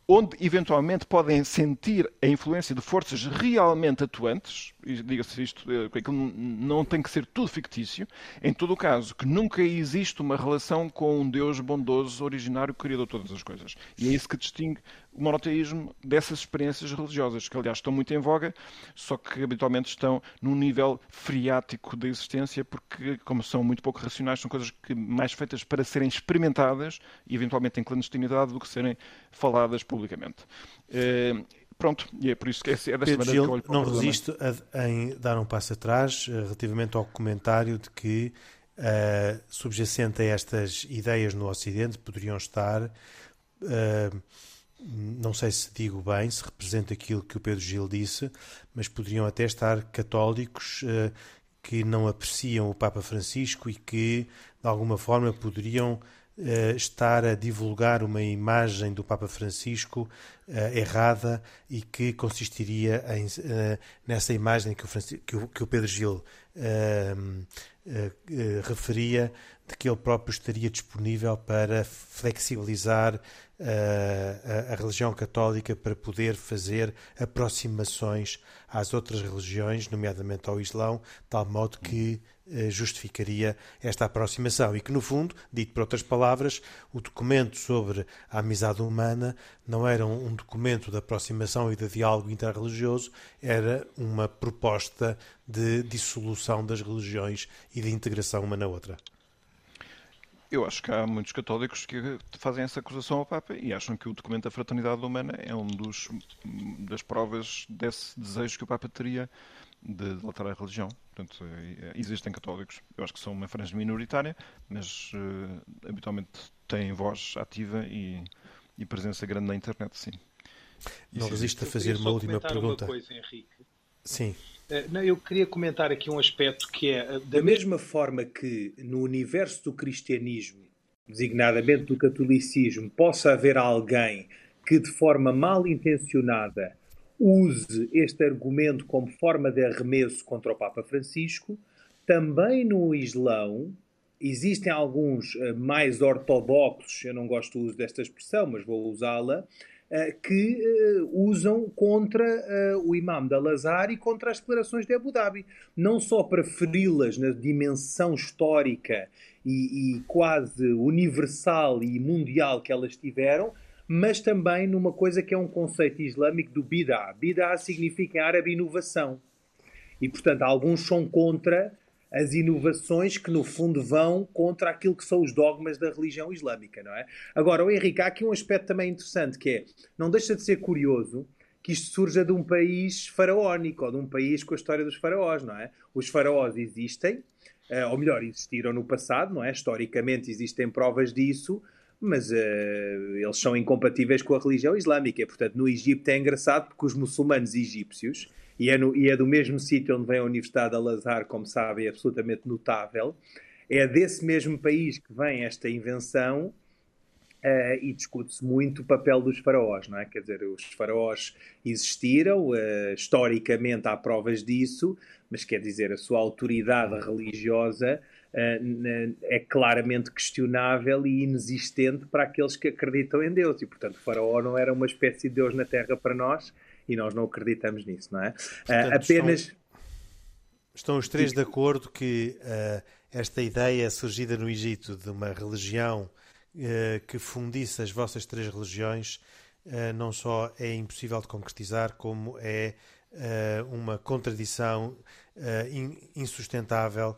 onde 0.06 0.36
eventualmente 0.42 1.06
podem 1.06 1.46
sentir 1.46 2.12
a 2.22 2.28
influência 2.28 2.76
de 2.76 2.82
forças 2.82 3.26
realmente 3.26 4.04
atuantes, 4.04 4.74
e 4.86 5.02
diga-se 5.02 5.42
isto, 5.42 5.64
eh, 5.72 5.90
não 6.12 6.84
tem 6.84 7.02
que 7.02 7.10
ser 7.10 7.26
tudo 7.26 7.48
fictício, 7.48 8.06
em 8.42 8.54
todo 8.54 8.74
o 8.74 8.76
caso, 8.76 9.16
que 9.16 9.26
nunca 9.26 9.62
existe 9.62 10.22
uma 10.22 10.36
relação 10.36 10.90
com 10.90 11.22
um 11.22 11.30
Deus 11.30 11.62
bondoso, 11.62 12.22
originário, 12.26 12.74
criador 12.74 13.06
de 13.06 13.12
todas 13.12 13.32
as 13.32 13.44
coisas. 13.44 13.76
E 13.98 14.10
é 14.10 14.12
isso 14.12 14.28
que 14.28 14.36
distingue 14.36 14.82
o 15.14 15.24
monoteísmo 15.24 15.96
dessas 16.04 16.40
experiências 16.40 16.92
religiosas, 16.92 17.48
que 17.48 17.58
aliás 17.58 17.78
estão 17.78 17.94
muito 17.94 18.14
em 18.14 18.18
voga, 18.18 18.54
só 18.96 19.18
que 19.18 19.44
habitualmente 19.44 19.90
estão 19.90 20.22
num 20.42 20.56
nível 20.56 21.00
friático 21.10 21.96
da 21.96 22.08
existência, 22.08 22.66
porque, 22.66 23.18
como 23.24 23.44
são 23.44 23.64
muito 23.64 23.82
pouco 23.82 24.00
racionais, 24.00 24.40
são 24.40 24.50
coisas 24.50 24.72
que 24.72 24.96
mais 24.96 25.34
feitas 25.34 25.64
para 25.64 25.84
serem 25.84 26.08
experimentadas 26.08 27.00
e 27.28 27.36
eventualmente 27.36 27.80
em 27.80 27.84
clandestinidade 27.84 28.54
do 28.54 28.60
que 28.60 28.68
serem 28.68 28.98
faladas 29.32 29.84
publicamente. 29.84 30.44
Uh, 30.90 31.46
pronto, 31.78 32.08
e 32.20 32.32
é 32.32 32.36
por 32.36 32.48
isso 32.48 32.64
que 32.64 32.72
é, 32.72 32.74
é 32.74 32.76
desta 32.76 33.06
Pedro 33.06 33.24
Gil, 33.26 33.46
que 33.46 33.52
olho 33.52 33.62
para 33.62 33.74
Não 33.74 33.84
resisto 33.84 34.36
a, 34.74 34.88
em 34.88 35.16
dar 35.18 35.38
um 35.40 35.46
passo 35.46 35.74
atrás 35.74 36.28
uh, 36.28 36.32
relativamente 36.32 36.98
ao 36.98 37.06
comentário 37.06 37.78
de 37.78 37.90
que 37.90 38.34
uh, 38.78 39.42
subjacente 39.48 40.22
a 40.22 40.26
estas 40.26 40.86
ideias 40.90 41.34
no 41.34 41.48
Ocidente 41.48 41.98
poderiam 41.98 42.38
estar 42.38 42.84
uh, 42.84 44.22
não 44.86 45.34
sei 45.34 45.52
se 45.52 45.70
digo 45.74 46.02
bem, 46.02 46.30
se 46.30 46.44
representa 46.44 46.94
aquilo 46.94 47.24
que 47.24 47.38
o 47.38 47.40
Pedro 47.40 47.60
Gil 47.60 47.88
disse, 47.88 48.30
mas 48.76 48.88
poderiam 48.88 49.26
até 49.26 49.46
estar 49.46 49.82
católicos 49.84 50.84
uh, 50.84 51.12
que 51.62 51.84
não 51.84 52.08
apreciam 52.08 52.70
o 52.70 52.76
Papa 52.76 53.02
Francisco 53.02 53.70
e 53.70 53.76
que, 53.76 54.28
de 54.62 54.68
alguma 54.68 54.98
forma, 54.98 55.32
poderiam 55.32 55.94
uh, 56.38 56.76
estar 56.76 57.24
a 57.24 57.34
divulgar 57.34 58.04
uma 58.04 58.22
imagem 58.22 58.94
do 58.94 59.06
Papa 59.06 59.28
Francisco 59.30 60.10
uh, 60.50 60.52
errada 60.78 61.42
e 61.70 61.82
que 61.82 62.12
consistiria 62.12 63.06
em, 63.16 63.28
nessa 64.06 64.34
imagem 64.34 64.74
que 64.76 64.84
o, 64.84 65.20
que 65.26 65.36
o, 65.38 65.48
que 65.48 65.64
o 65.64 65.68
Pedro 65.68 65.88
Gil 65.88 66.24
referia, 68.68 69.32
de 69.68 69.78
que 69.78 69.90
ele 69.90 69.98
próprio 69.98 70.32
estaria 70.32 70.70
disponível 70.70 71.38
para 71.38 71.84
flexibilizar 71.84 73.20
a, 73.64 74.74
a, 74.74 74.76
religião 74.76 75.14
católica 75.14 75.76
para 75.76 75.96
poder 75.96 76.36
fazer 76.36 76.94
aproximações 77.18 78.40
às 78.68 78.94
outras 78.94 79.22
religiões, 79.22 79.90
nomeadamente 79.90 80.50
ao 80.50 80.60
Islão, 80.60 81.02
tal 81.30 81.46
modo 81.46 81.80
que 81.80 82.22
eh, 82.46 82.70
justificaria 82.70 83.56
esta 83.82 84.04
aproximação 84.04 84.76
e 84.76 84.82
que, 84.82 84.92
no 84.92 85.00
fundo, 85.00 85.34
dito 85.52 85.72
por 85.74 85.82
outras 85.82 86.04
palavras, 86.04 86.62
o 86.92 87.00
documento 87.00 87.58
sobre 87.58 88.06
a 88.30 88.40
amizade 88.40 88.82
humana 88.82 89.34
não 89.66 89.88
era 89.88 90.06
um 90.06 90.36
documento 90.36 90.92
de 90.92 90.98
aproximação 90.98 91.72
e 91.72 91.76
de 91.78 91.88
diálogo 91.88 92.30
interreligioso, 92.30 93.12
era 93.42 93.88
uma 93.98 94.28
proposta 94.28 95.18
de 95.48 95.84
dissolução 95.84 96.66
das 96.66 96.82
religiões 96.82 97.48
e 97.74 97.82
de 97.82 97.90
integração 97.90 98.44
uma 98.44 98.58
na 98.58 98.68
outra. 98.68 98.98
Eu 100.54 100.68
acho 100.68 100.84
que 100.84 100.92
há 100.92 101.08
muitos 101.08 101.32
católicos 101.32 101.84
que 101.84 102.20
fazem 102.38 102.64
essa 102.64 102.80
acusação 102.80 103.18
ao 103.18 103.26
Papa 103.26 103.56
e 103.56 103.74
acham 103.74 103.98
que 103.98 104.08
o 104.08 104.14
documento 104.14 104.44
da 104.44 104.52
fraternidade 104.52 105.04
humana 105.04 105.34
é 105.40 105.56
um 105.56 105.66
dos 105.66 106.10
das 106.78 107.02
provas 107.02 107.66
desse 107.68 108.20
desejo 108.20 108.60
que 108.60 108.64
o 108.64 108.68
Papa 108.68 108.88
teria 108.88 109.28
de 109.82 110.14
delatar 110.14 110.46
a 110.46 110.54
religião. 110.54 110.90
Portanto, 111.10 111.44
é, 111.44 111.94
existem 111.96 112.32
católicos, 112.32 112.82
eu 112.96 113.04
acho 113.04 113.12
que 113.12 113.20
são 113.20 113.34
uma 113.34 113.48
franja 113.48 113.76
minoritária, 113.76 114.38
mas 114.70 115.12
uh, 115.16 115.90
habitualmente 115.90 116.30
têm 116.68 116.94
voz 116.94 117.34
ativa 117.38 117.84
e, 117.88 118.24
e, 118.78 118.86
presença 118.86 119.26
grande 119.26 119.48
na 119.48 119.56
internet, 119.56 119.98
sim. 119.98 120.12
Não 121.12 121.30
resisto 121.30 121.64
a 121.64 121.68
fazer 121.68 121.96
uma 121.96 122.12
última 122.12 122.40
pergunta. 122.40 122.86
Uma 122.86 122.92
coisa, 122.92 123.12
Henrique. 123.12 123.66
Sim. 124.04 124.36
Eh, 124.74 124.88
eu 125.06 125.16
queria 125.16 125.46
comentar 125.46 125.92
aqui 125.92 126.10
um 126.10 126.18
aspecto 126.18 126.68
que 126.72 126.90
é, 126.90 126.98
eh, 126.98 127.20
da 127.26 127.44
mesma 127.44 127.78
forma 127.78 128.26
que 128.26 128.74
no 128.80 129.02
universo 129.02 129.66
do 129.66 129.74
cristianismo, 129.74 130.64
designadamente 131.08 131.84
do 131.84 131.96
catolicismo, 131.96 132.90
possa 132.90 133.34
haver 133.34 133.56
alguém 133.56 134.28
que 134.66 134.80
de 134.80 134.90
forma 134.90 135.32
mal 135.32 135.68
intencionada 135.68 136.76
use 137.20 137.88
este 137.94 138.24
argumento 138.24 138.86
como 138.86 139.06
forma 139.08 139.52
de 139.52 139.64
arremesso 139.64 140.26
contra 140.26 140.52
o 140.52 140.56
Papa 140.56 140.82
Francisco, 140.82 141.56
também 142.04 142.66
no 142.66 142.96
Islão 142.96 143.72
existem 144.20 144.74
alguns 144.74 145.36
eh, 145.36 145.54
mais 145.54 146.02
ortodoxos, 146.02 147.06
eu 147.06 147.14
não 147.14 147.28
gosto 147.28 147.60
do 147.60 147.66
uso 147.66 147.78
desta 147.78 148.02
expressão, 148.02 148.48
mas 148.48 148.66
vou 148.66 148.90
usá-la, 148.90 149.46
que 150.24 150.60
uh, 151.02 151.30
usam 151.30 151.70
contra 151.76 152.26
uh, 152.26 152.90
o 152.90 152.96
imam 152.96 153.28
de 153.28 153.36
Al-Azhar 153.36 153.92
e 153.92 153.98
contra 153.98 154.32
as 154.32 154.40
declarações 154.40 154.88
de 154.88 154.94
Abu 154.94 155.12
Dhabi. 155.12 155.46
Não 155.78 156.00
só 156.00 156.24
para 156.24 156.44
feri-las 156.44 157.18
na 157.18 157.30
dimensão 157.30 158.16
histórica 158.16 159.08
e, 159.46 159.98
e, 159.98 160.00
quase 160.08 160.66
universal 160.74 161.84
e 161.84 162.00
mundial 162.00 162.62
que 162.62 162.72
elas 162.72 162.96
tiveram, 162.96 163.54
mas 163.88 164.20
também 164.20 164.66
numa 164.66 164.92
coisa 164.92 165.22
que 165.22 165.34
é 165.34 165.38
um 165.38 165.48
conceito 165.48 166.02
islâmico 166.02 166.52
do 166.52 166.64
bid'ah. 166.64 167.14
Bid'ah 167.14 167.58
significa 167.58 168.18
em 168.18 168.22
árabe 168.22 168.54
inovação. 168.54 169.22
E, 170.02 170.10
portanto, 170.10 170.42
alguns 170.42 170.88
são 170.88 171.08
contra 171.08 171.72
as 172.14 172.34
inovações 172.34 173.18
que, 173.18 173.32
no 173.32 173.44
fundo, 173.44 173.82
vão 173.82 174.26
contra 174.32 174.70
aquilo 174.70 174.96
que 174.96 175.04
são 175.04 175.22
os 175.22 175.34
dogmas 175.34 175.80
da 175.80 175.90
religião 175.90 176.32
islâmica, 176.32 176.84
não 176.84 176.94
é? 176.94 177.08
Agora, 177.34 177.66
o 177.66 177.72
Henrique, 177.72 178.02
há 178.02 178.06
aqui 178.06 178.24
um 178.24 178.32
aspecto 178.32 178.68
também 178.68 178.92
interessante 178.92 179.40
que 179.40 179.50
é, 179.50 179.66
não 179.98 180.12
deixa 180.12 180.36
de 180.36 180.44
ser 180.44 180.58
curioso 180.58 181.28
que 181.64 181.72
isto 181.72 181.94
surja 181.94 182.24
de 182.24 182.32
um 182.32 182.44
país 182.44 183.08
faraónico, 183.08 183.86
ou 183.86 183.92
de 183.92 183.98
um 183.98 184.06
país 184.06 184.44
com 184.44 184.54
a 184.54 184.58
história 184.58 184.84
dos 184.84 184.96
faraós, 184.96 185.44
não 185.44 185.58
é? 185.58 185.72
Os 185.94 186.10
faraós 186.10 186.58
existem, 186.58 187.24
uh, 187.72 187.90
ou 187.90 187.98
melhor, 187.98 188.22
existiram 188.22 188.74
no 188.74 188.84
passado, 188.84 189.34
não 189.34 189.44
é? 189.44 189.52
Historicamente 189.52 190.30
existem 190.30 190.70
provas 190.70 191.14
disso, 191.14 191.64
mas 192.02 192.30
uh, 192.30 192.36
eles 193.16 193.40
são 193.40 193.56
incompatíveis 193.56 194.22
com 194.22 194.36
a 194.36 194.40
religião 194.40 194.76
islâmica. 194.76 195.26
Portanto, 195.26 195.56
no 195.56 195.68
Egito 195.68 196.08
é 196.10 196.18
engraçado 196.18 196.68
porque 196.68 196.86
os 196.86 196.94
muçulmanos 196.94 197.56
egípcios, 197.56 198.30
e 198.60 198.70
é, 198.70 198.78
no, 198.78 198.96
e 198.96 199.10
é 199.10 199.18
do 199.18 199.26
mesmo 199.26 199.60
sítio 199.60 199.98
onde 199.98 200.08
vem 200.08 200.20
a 200.20 200.24
Universidade 200.24 200.72
de 200.72 200.76
Al-Azhar, 200.76 201.26
como 201.26 201.46
sabem, 201.46 201.86
é 201.86 201.90
absolutamente 201.90 202.48
notável, 202.48 203.16
é 203.70 203.88
desse 203.88 204.24
mesmo 204.24 204.58
país 204.58 205.00
que 205.00 205.14
vem 205.14 205.44
esta 205.44 205.70
invenção 205.70 206.54
Uh, 207.44 207.76
e 207.82 207.92
discute-se 207.92 208.42
muito 208.42 208.84
o 208.84 208.86
papel 208.86 209.20
dos 209.20 209.38
faraós, 209.40 209.90
não 209.90 210.00
é? 210.00 210.06
Quer 210.06 210.22
dizer, 210.22 210.44
os 210.44 210.64
faraós 210.64 211.36
existiram, 211.66 212.52
uh, 212.52 212.94
historicamente 212.96 213.86
há 213.86 213.98
provas 213.98 214.42
disso, 214.46 214.98
mas 215.30 215.44
quer 215.44 215.60
dizer, 215.60 215.92
a 215.92 215.98
sua 215.98 216.20
autoridade 216.20 216.98
religiosa 217.06 218.00
uh, 218.34 219.16
é 219.24 219.40
claramente 219.40 220.10
questionável 220.10 221.06
e 221.06 221.24
inexistente 221.24 222.06
para 222.06 222.24
aqueles 222.24 222.56
que 222.56 222.70
acreditam 222.70 223.22
em 223.22 223.34
Deus. 223.34 223.62
E, 223.62 223.66
portanto, 223.66 223.98
o 223.98 224.00
faraó 224.00 224.42
não 224.42 224.58
era 224.58 224.72
uma 224.72 224.86
espécie 224.86 225.28
de 225.28 225.36
Deus 225.36 225.54
na 225.54 225.66
Terra 225.66 225.98
para 225.98 226.16
nós 226.16 226.54
e 226.88 226.96
nós 226.96 227.14
não 227.14 227.24
acreditamos 227.24 227.86
nisso, 227.86 228.10
não 228.12 228.24
é? 228.24 228.32
Portanto, 228.32 228.94
apenas. 228.94 229.42
Estão, 229.42 229.58
estão, 230.76 230.98
os 230.98 231.08
três 231.08 231.32
de 231.32 231.42
acordo 231.42 231.90
que 231.90 232.38
esta 233.12 233.42
ideia 233.42 233.90
surgida 233.90 234.38
no 234.38 234.50
Egito 234.50 234.96
de 234.98 235.10
uma 235.10 235.32
religião 235.32 236.10
eh, 236.58 237.02
que 237.08 237.20
fundisse 237.20 237.82
as 237.82 237.92
vossas 237.92 238.26
três 238.26 238.48
religiões 238.48 239.20
eh, 239.66 239.94
não 239.94 240.12
só 240.12 240.52
é 240.60 240.74
impossível 240.74 241.22
de 241.22 241.28
concretizar, 241.28 241.94
como 241.94 242.38
é 242.40 242.76
uma 243.70 244.00
contradição 244.00 244.98
insustentável 246.16 247.16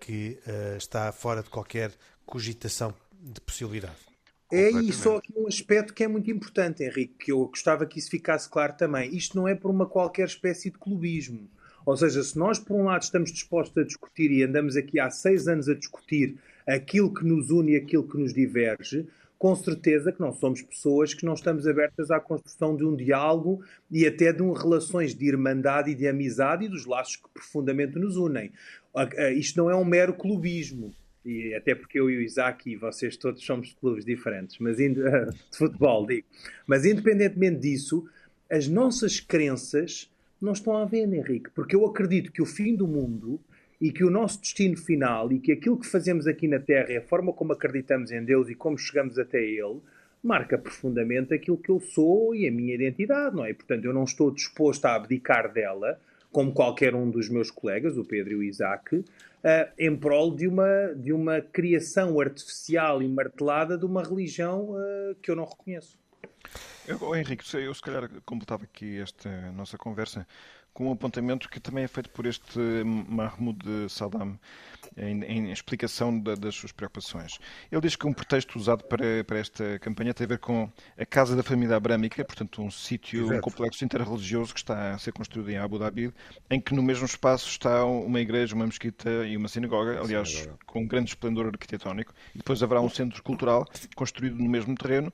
que 0.00 0.40
está 0.76 1.12
fora 1.12 1.40
de 1.40 1.48
qualquer 1.48 1.92
cogitação 2.26 2.92
de 3.12 3.40
possibilidade. 3.40 4.13
É 4.54 4.70
e 4.70 4.92
só 4.92 5.16
aqui 5.16 5.32
um 5.36 5.48
aspecto 5.48 5.92
que 5.92 6.04
é 6.04 6.08
muito 6.08 6.30
importante, 6.30 6.84
Henrique, 6.84 7.14
que 7.18 7.32
eu 7.32 7.46
gostava 7.46 7.84
que 7.84 7.98
isso 7.98 8.10
ficasse 8.10 8.48
claro 8.48 8.74
também. 8.74 9.14
Isto 9.14 9.36
não 9.36 9.48
é 9.48 9.54
por 9.54 9.70
uma 9.70 9.86
qualquer 9.86 10.26
espécie 10.26 10.70
de 10.70 10.78
clubismo. 10.78 11.48
Ou 11.84 11.96
seja, 11.96 12.22
se 12.22 12.38
nós, 12.38 12.58
por 12.58 12.76
um 12.76 12.84
lado, 12.84 13.02
estamos 13.02 13.32
dispostos 13.32 13.76
a 13.76 13.84
discutir 13.84 14.30
e 14.30 14.42
andamos 14.42 14.76
aqui 14.76 15.00
há 15.00 15.10
seis 15.10 15.48
anos 15.48 15.68
a 15.68 15.74
discutir 15.74 16.36
aquilo 16.66 17.12
que 17.12 17.24
nos 17.24 17.50
une 17.50 17.72
e 17.72 17.76
aquilo 17.76 18.08
que 18.08 18.16
nos 18.16 18.32
diverge, 18.32 19.06
com 19.36 19.54
certeza 19.54 20.10
que 20.10 20.20
não 20.20 20.32
somos 20.32 20.62
pessoas 20.62 21.12
que 21.12 21.26
não 21.26 21.34
estamos 21.34 21.66
abertas 21.66 22.10
à 22.10 22.18
construção 22.18 22.74
de 22.74 22.84
um 22.84 22.96
diálogo 22.96 23.62
e 23.90 24.06
até 24.06 24.32
de 24.32 24.42
um 24.42 24.52
relações 24.52 25.14
de 25.14 25.26
irmandade 25.26 25.90
e 25.90 25.94
de 25.94 26.08
amizade 26.08 26.64
e 26.64 26.68
dos 26.68 26.86
laços 26.86 27.16
que 27.16 27.28
profundamente 27.28 27.98
nos 27.98 28.16
unem. 28.16 28.50
Isto 29.36 29.58
não 29.58 29.68
é 29.68 29.76
um 29.76 29.84
mero 29.84 30.14
clubismo. 30.14 30.94
E 31.24 31.54
até 31.54 31.74
porque 31.74 31.98
eu 31.98 32.10
e 32.10 32.18
o 32.18 32.20
Isaac 32.20 32.70
e 32.70 32.76
vocês 32.76 33.16
todos 33.16 33.42
somos 33.44 33.68
de 33.68 33.76
clubes 33.76 34.04
diferentes, 34.04 34.58
mas 34.58 34.76
de 34.78 35.56
futebol, 35.56 36.06
digo. 36.06 36.26
Mas 36.66 36.84
independentemente 36.84 37.60
disso, 37.60 38.06
as 38.50 38.68
nossas 38.68 39.20
crenças 39.20 40.10
não 40.40 40.52
estão 40.52 40.76
à 40.76 40.84
venda, 40.84 41.16
Henrique, 41.16 41.50
porque 41.54 41.74
eu 41.74 41.86
acredito 41.86 42.30
que 42.30 42.42
o 42.42 42.46
fim 42.46 42.74
do 42.74 42.86
mundo 42.86 43.40
e 43.80 43.90
que 43.90 44.04
o 44.04 44.10
nosso 44.10 44.40
destino 44.40 44.76
final 44.76 45.32
e 45.32 45.38
que 45.38 45.52
aquilo 45.52 45.78
que 45.78 45.86
fazemos 45.86 46.26
aqui 46.26 46.46
na 46.46 46.58
Terra 46.58 46.92
é 46.92 46.98
a 46.98 47.02
forma 47.02 47.32
como 47.32 47.52
acreditamos 47.52 48.12
em 48.12 48.22
Deus 48.22 48.48
e 48.48 48.54
como 48.54 48.78
chegamos 48.78 49.18
até 49.18 49.42
Ele 49.42 49.80
marca 50.24 50.56
profundamente 50.56 51.34
aquilo 51.34 51.58
que 51.58 51.68
eu 51.68 51.78
sou 51.78 52.34
e 52.34 52.48
a 52.48 52.50
minha 52.50 52.74
identidade, 52.74 53.36
não 53.36 53.44
é? 53.44 53.52
Portanto, 53.52 53.84
eu 53.84 53.92
não 53.92 54.04
estou 54.04 54.30
disposto 54.30 54.86
a 54.86 54.94
abdicar 54.94 55.52
dela, 55.52 56.00
como 56.32 56.50
qualquer 56.50 56.94
um 56.94 57.10
dos 57.10 57.28
meus 57.28 57.50
colegas, 57.50 57.98
o 57.98 58.04
Pedro 58.04 58.32
e 58.32 58.36
o 58.36 58.42
Isaac, 58.42 59.04
uh, 59.44 59.72
em 59.78 59.94
prol 59.94 60.34
de 60.34 60.48
uma, 60.48 60.94
de 60.96 61.12
uma 61.12 61.40
criação 61.40 62.18
artificial 62.18 63.02
e 63.02 63.08
martelada 63.08 63.76
de 63.76 63.84
uma 63.84 64.02
religião 64.02 64.70
uh, 64.70 65.14
que 65.22 65.30
eu 65.30 65.36
não 65.36 65.44
reconheço. 65.44 65.98
Eu, 66.86 67.14
Henrique, 67.16 67.44
eu 67.56 67.72
se 67.72 67.80
calhar 67.80 68.10
completava 68.26 68.64
aqui 68.64 69.00
esta 69.00 69.30
nossa 69.52 69.78
conversa 69.78 70.26
com 70.74 70.88
um 70.88 70.92
apontamento 70.92 71.48
que 71.48 71.60
também 71.60 71.84
é 71.84 71.88
feito 71.88 72.10
por 72.10 72.26
este 72.26 72.58
Mahmoud 72.84 73.88
Saddam, 73.88 74.38
em, 74.96 75.22
em 75.24 75.52
explicação 75.52 76.18
da, 76.18 76.34
das 76.34 76.54
suas 76.54 76.72
preocupações. 76.72 77.38
Ele 77.70 77.80
diz 77.80 77.96
que 77.96 78.06
um 78.06 78.12
pretexto 78.12 78.58
usado 78.58 78.84
para, 78.84 79.24
para, 79.24 79.38
esta 79.38 79.78
campanha 79.78 80.12
tem 80.12 80.24
a 80.24 80.28
ver 80.28 80.38
com 80.38 80.70
a 80.98 81.06
Casa 81.06 81.36
da 81.36 81.42
Família 81.42 81.76
Abrâmica, 81.76 82.24
portanto 82.24 82.60
um 82.60 82.70
sítio, 82.70 83.32
um 83.32 83.40
complexo 83.40 83.84
interreligioso 83.84 84.52
que 84.52 84.60
está 84.60 84.94
a 84.94 84.98
ser 84.98 85.12
construído 85.12 85.48
em 85.50 85.56
Abu 85.56 85.78
Dhabi, 85.78 86.12
em 86.50 86.60
que 86.60 86.74
no 86.74 86.82
mesmo 86.82 87.06
espaço 87.06 87.48
está 87.48 87.84
uma 87.84 88.20
igreja, 88.20 88.54
uma 88.54 88.66
mesquita 88.66 89.08
e 89.26 89.36
uma 89.36 89.48
sinagoga, 89.48 90.00
aliás, 90.00 90.28
sinagoga. 90.28 90.58
com 90.66 90.80
um 90.80 90.86
grande 90.86 91.10
esplendor 91.10 91.46
arquitetónico, 91.46 92.12
e 92.34 92.38
depois 92.38 92.62
haverá 92.62 92.80
um 92.80 92.90
centro 92.90 93.22
cultural 93.22 93.64
construído 93.94 94.36
no 94.36 94.48
mesmo 94.48 94.74
terreno, 94.74 95.12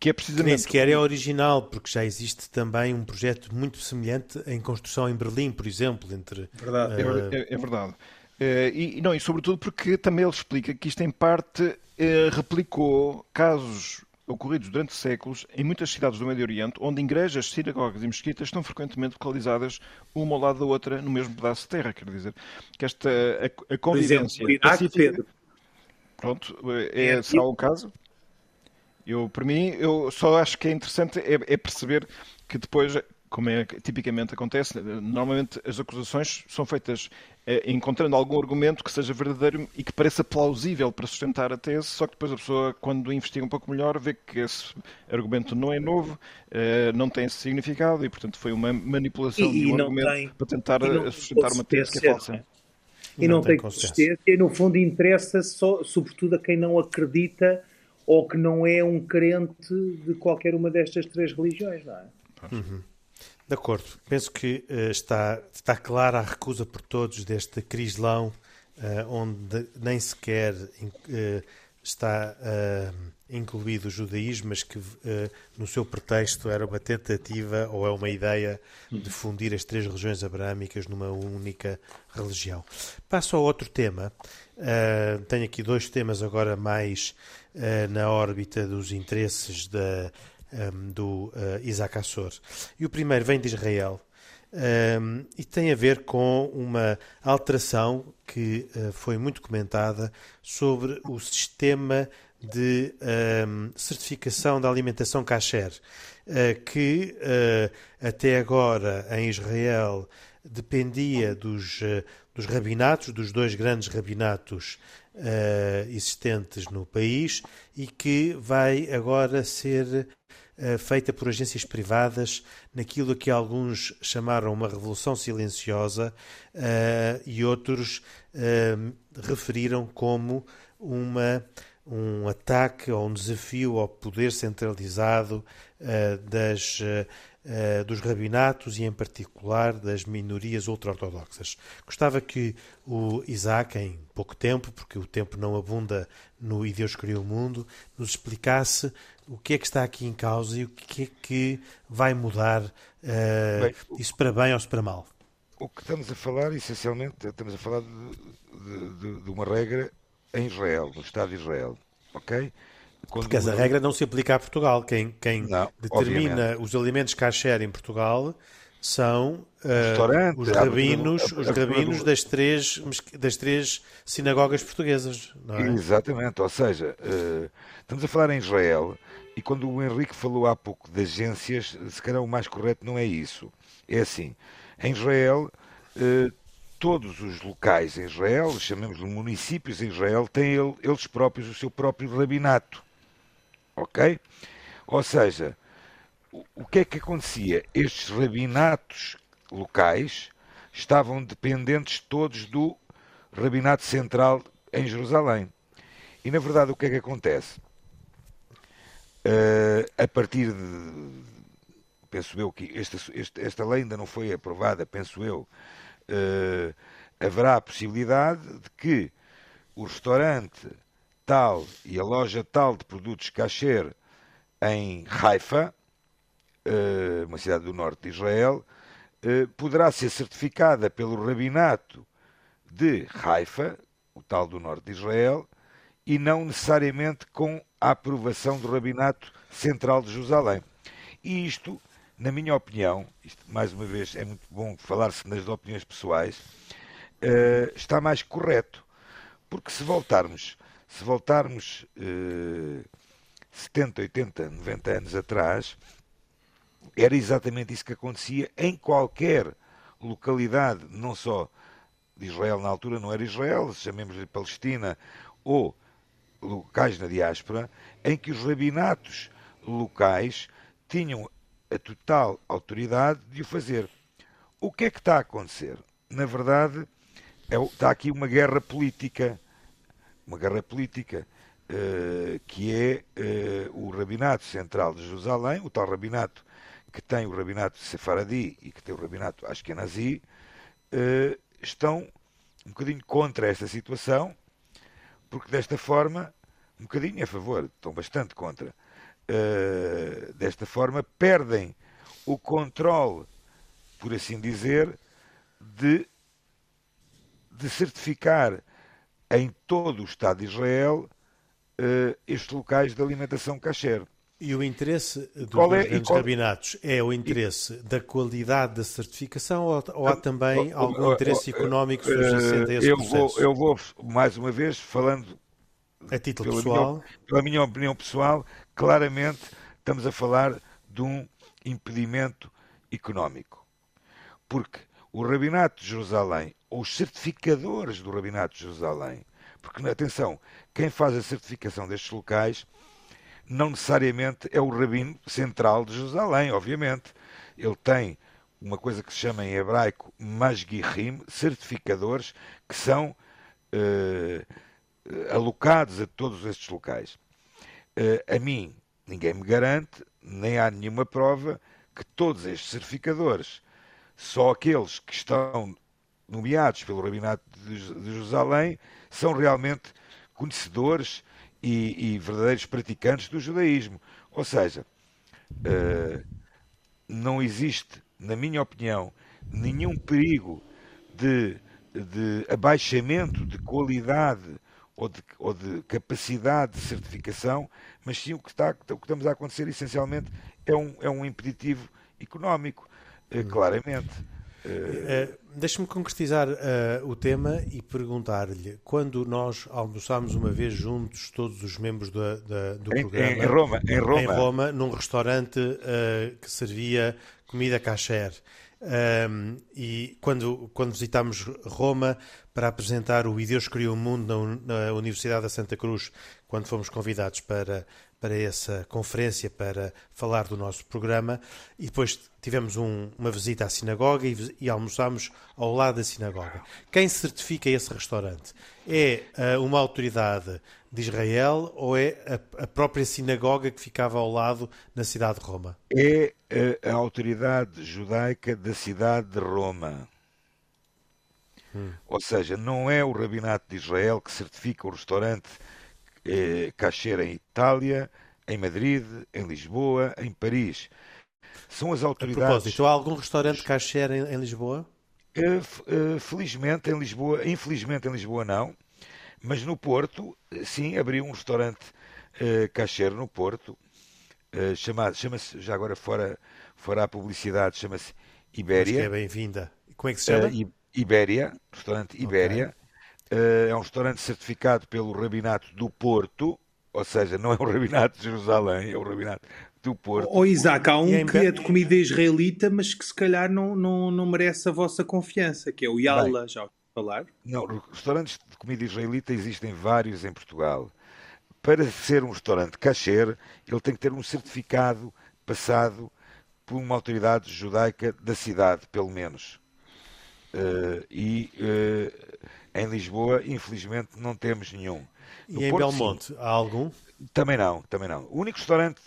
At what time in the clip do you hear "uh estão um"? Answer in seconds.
290.92-292.70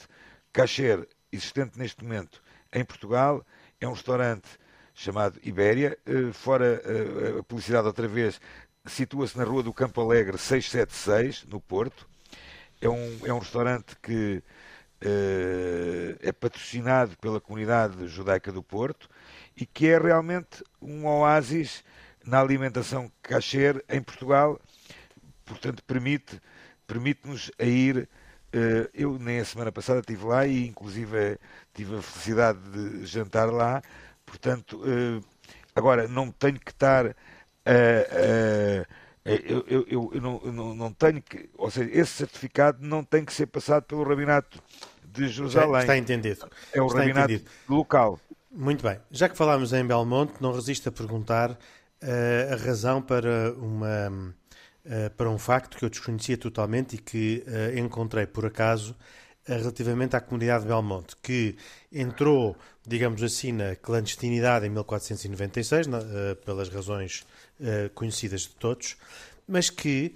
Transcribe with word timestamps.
kasher 0.52 1.08
existente 1.32 1.78
neste 1.78 2.04
momento 2.04 2.42
em 2.72 2.84
Portugal 2.84 3.46
é 3.80 3.88
um 3.88 3.94
restaurante 3.94 4.48
chamado 4.94 5.40
Ibéria. 5.44 5.98
Uh, 6.08 6.34
fora 6.34 6.82
a 7.40 7.44
publicidade 7.44 7.88
outra 7.88 8.08
vez, 8.08 8.40
situa-se 8.86 9.38
na 9.38 9.44
Rua 9.44 9.64
do 9.64 9.74
Campo 9.74 10.02
Alegre 10.02 10.38
676, 10.38 11.46
no 11.46 11.60
Porto. 11.60 12.08
É 12.82 12.90
um, 12.90 13.20
é 13.24 13.34
um 13.34 13.40
restaurante 13.40 13.96
que 14.02 14.44
é 16.22 16.32
patrocinado 16.32 17.18
pela 17.18 17.42
comunidade 17.42 18.08
judaica 18.08 18.52
do 18.52 18.64
Porto 18.64 19.10
e 19.56 19.66
que 19.66 19.88
é 19.88 19.98
realmente 19.98 20.64
um 20.82 21.06
oásis 21.06 21.84
na 22.26 22.40
alimentação 22.40 23.12
kasher 23.22 23.84
em 23.90 24.02
Portugal. 24.02 24.60
Portanto, 25.46 25.84
permite 25.84 26.42
permite-nos 26.88 27.52
a 27.60 27.64
ir. 27.64 28.10
Eh, 28.52 28.90
eu 28.94 29.18
nem 29.18 29.40
a 29.40 29.46
semana 29.46 29.72
passada 29.72 30.00
estive 30.00 30.26
lá 30.26 30.46
e 30.46 30.68
inclusive 30.68 31.40
tive 31.74 31.98
a 31.98 32.02
felicidade 32.02 32.60
de 32.70 33.06
jantar 33.06 33.52
lá. 33.52 33.82
Portanto, 34.26 34.82
eh, 34.86 35.22
agora 35.76 36.08
não 36.08 36.32
tenho 36.32 36.60
que 36.60 36.72
estar 36.72 37.16
eu, 39.26 39.64
eu, 39.68 39.86
eu, 39.88 40.12
eu 40.14 40.22
não, 40.22 40.40
não, 40.40 40.76
não, 40.76 40.94
tenho 40.94 41.22
que, 41.22 41.50
ou 41.58 41.72
seja, 41.72 41.90
esse 41.94 42.12
certificado 42.12 42.80
não 42.82 43.04
tem 43.04 43.24
que 43.24 43.32
ser 43.32 43.46
passado 43.46 43.84
pelo 43.84 44.04
Rabinato 44.04 44.62
de 45.06 45.30
Jerusalém. 45.30 45.82
Está 45.82 45.98
entendido. 45.98 46.50
É 46.74 46.82
o 46.82 46.88
Está 46.88 47.00
Rabinato 47.00 47.32
entendido. 47.32 47.52
local. 47.70 48.20
Muito 48.52 48.84
bem. 48.84 49.00
Já 49.10 49.30
que 49.30 49.38
falámos 49.38 49.72
em 49.74 49.86
Belmonte, 49.86 50.34
não 50.42 50.52
resisto 50.52 50.90
a 50.90 50.92
perguntar 50.92 51.58
a 52.52 52.56
razão 52.56 53.02
para, 53.02 53.54
uma, 53.54 54.34
uh, 54.86 55.10
para 55.16 55.30
um 55.30 55.38
facto 55.38 55.78
que 55.78 55.86
eu 55.86 55.90
desconhecia 55.90 56.38
totalmente 56.38 56.96
e 56.96 56.98
que 56.98 57.44
uh, 57.48 57.78
encontrei 57.78 58.26
por 58.26 58.46
acaso 58.46 58.96
relativamente 59.46 60.16
à 60.16 60.22
comunidade 60.22 60.64
de 60.64 60.70
Belmonte, 60.70 61.18
que 61.22 61.58
entrou, 61.92 62.56
digamos 62.88 63.22
assim, 63.22 63.52
na 63.52 63.76
clandestinidade 63.76 64.66
em 64.66 64.70
1496, 64.70 65.88
pelas 66.46 66.70
razões 66.70 67.28
conhecidas 67.94 68.44
de 68.44 68.52
todos, 68.52 68.96
mas 69.46 69.70
que 69.70 70.16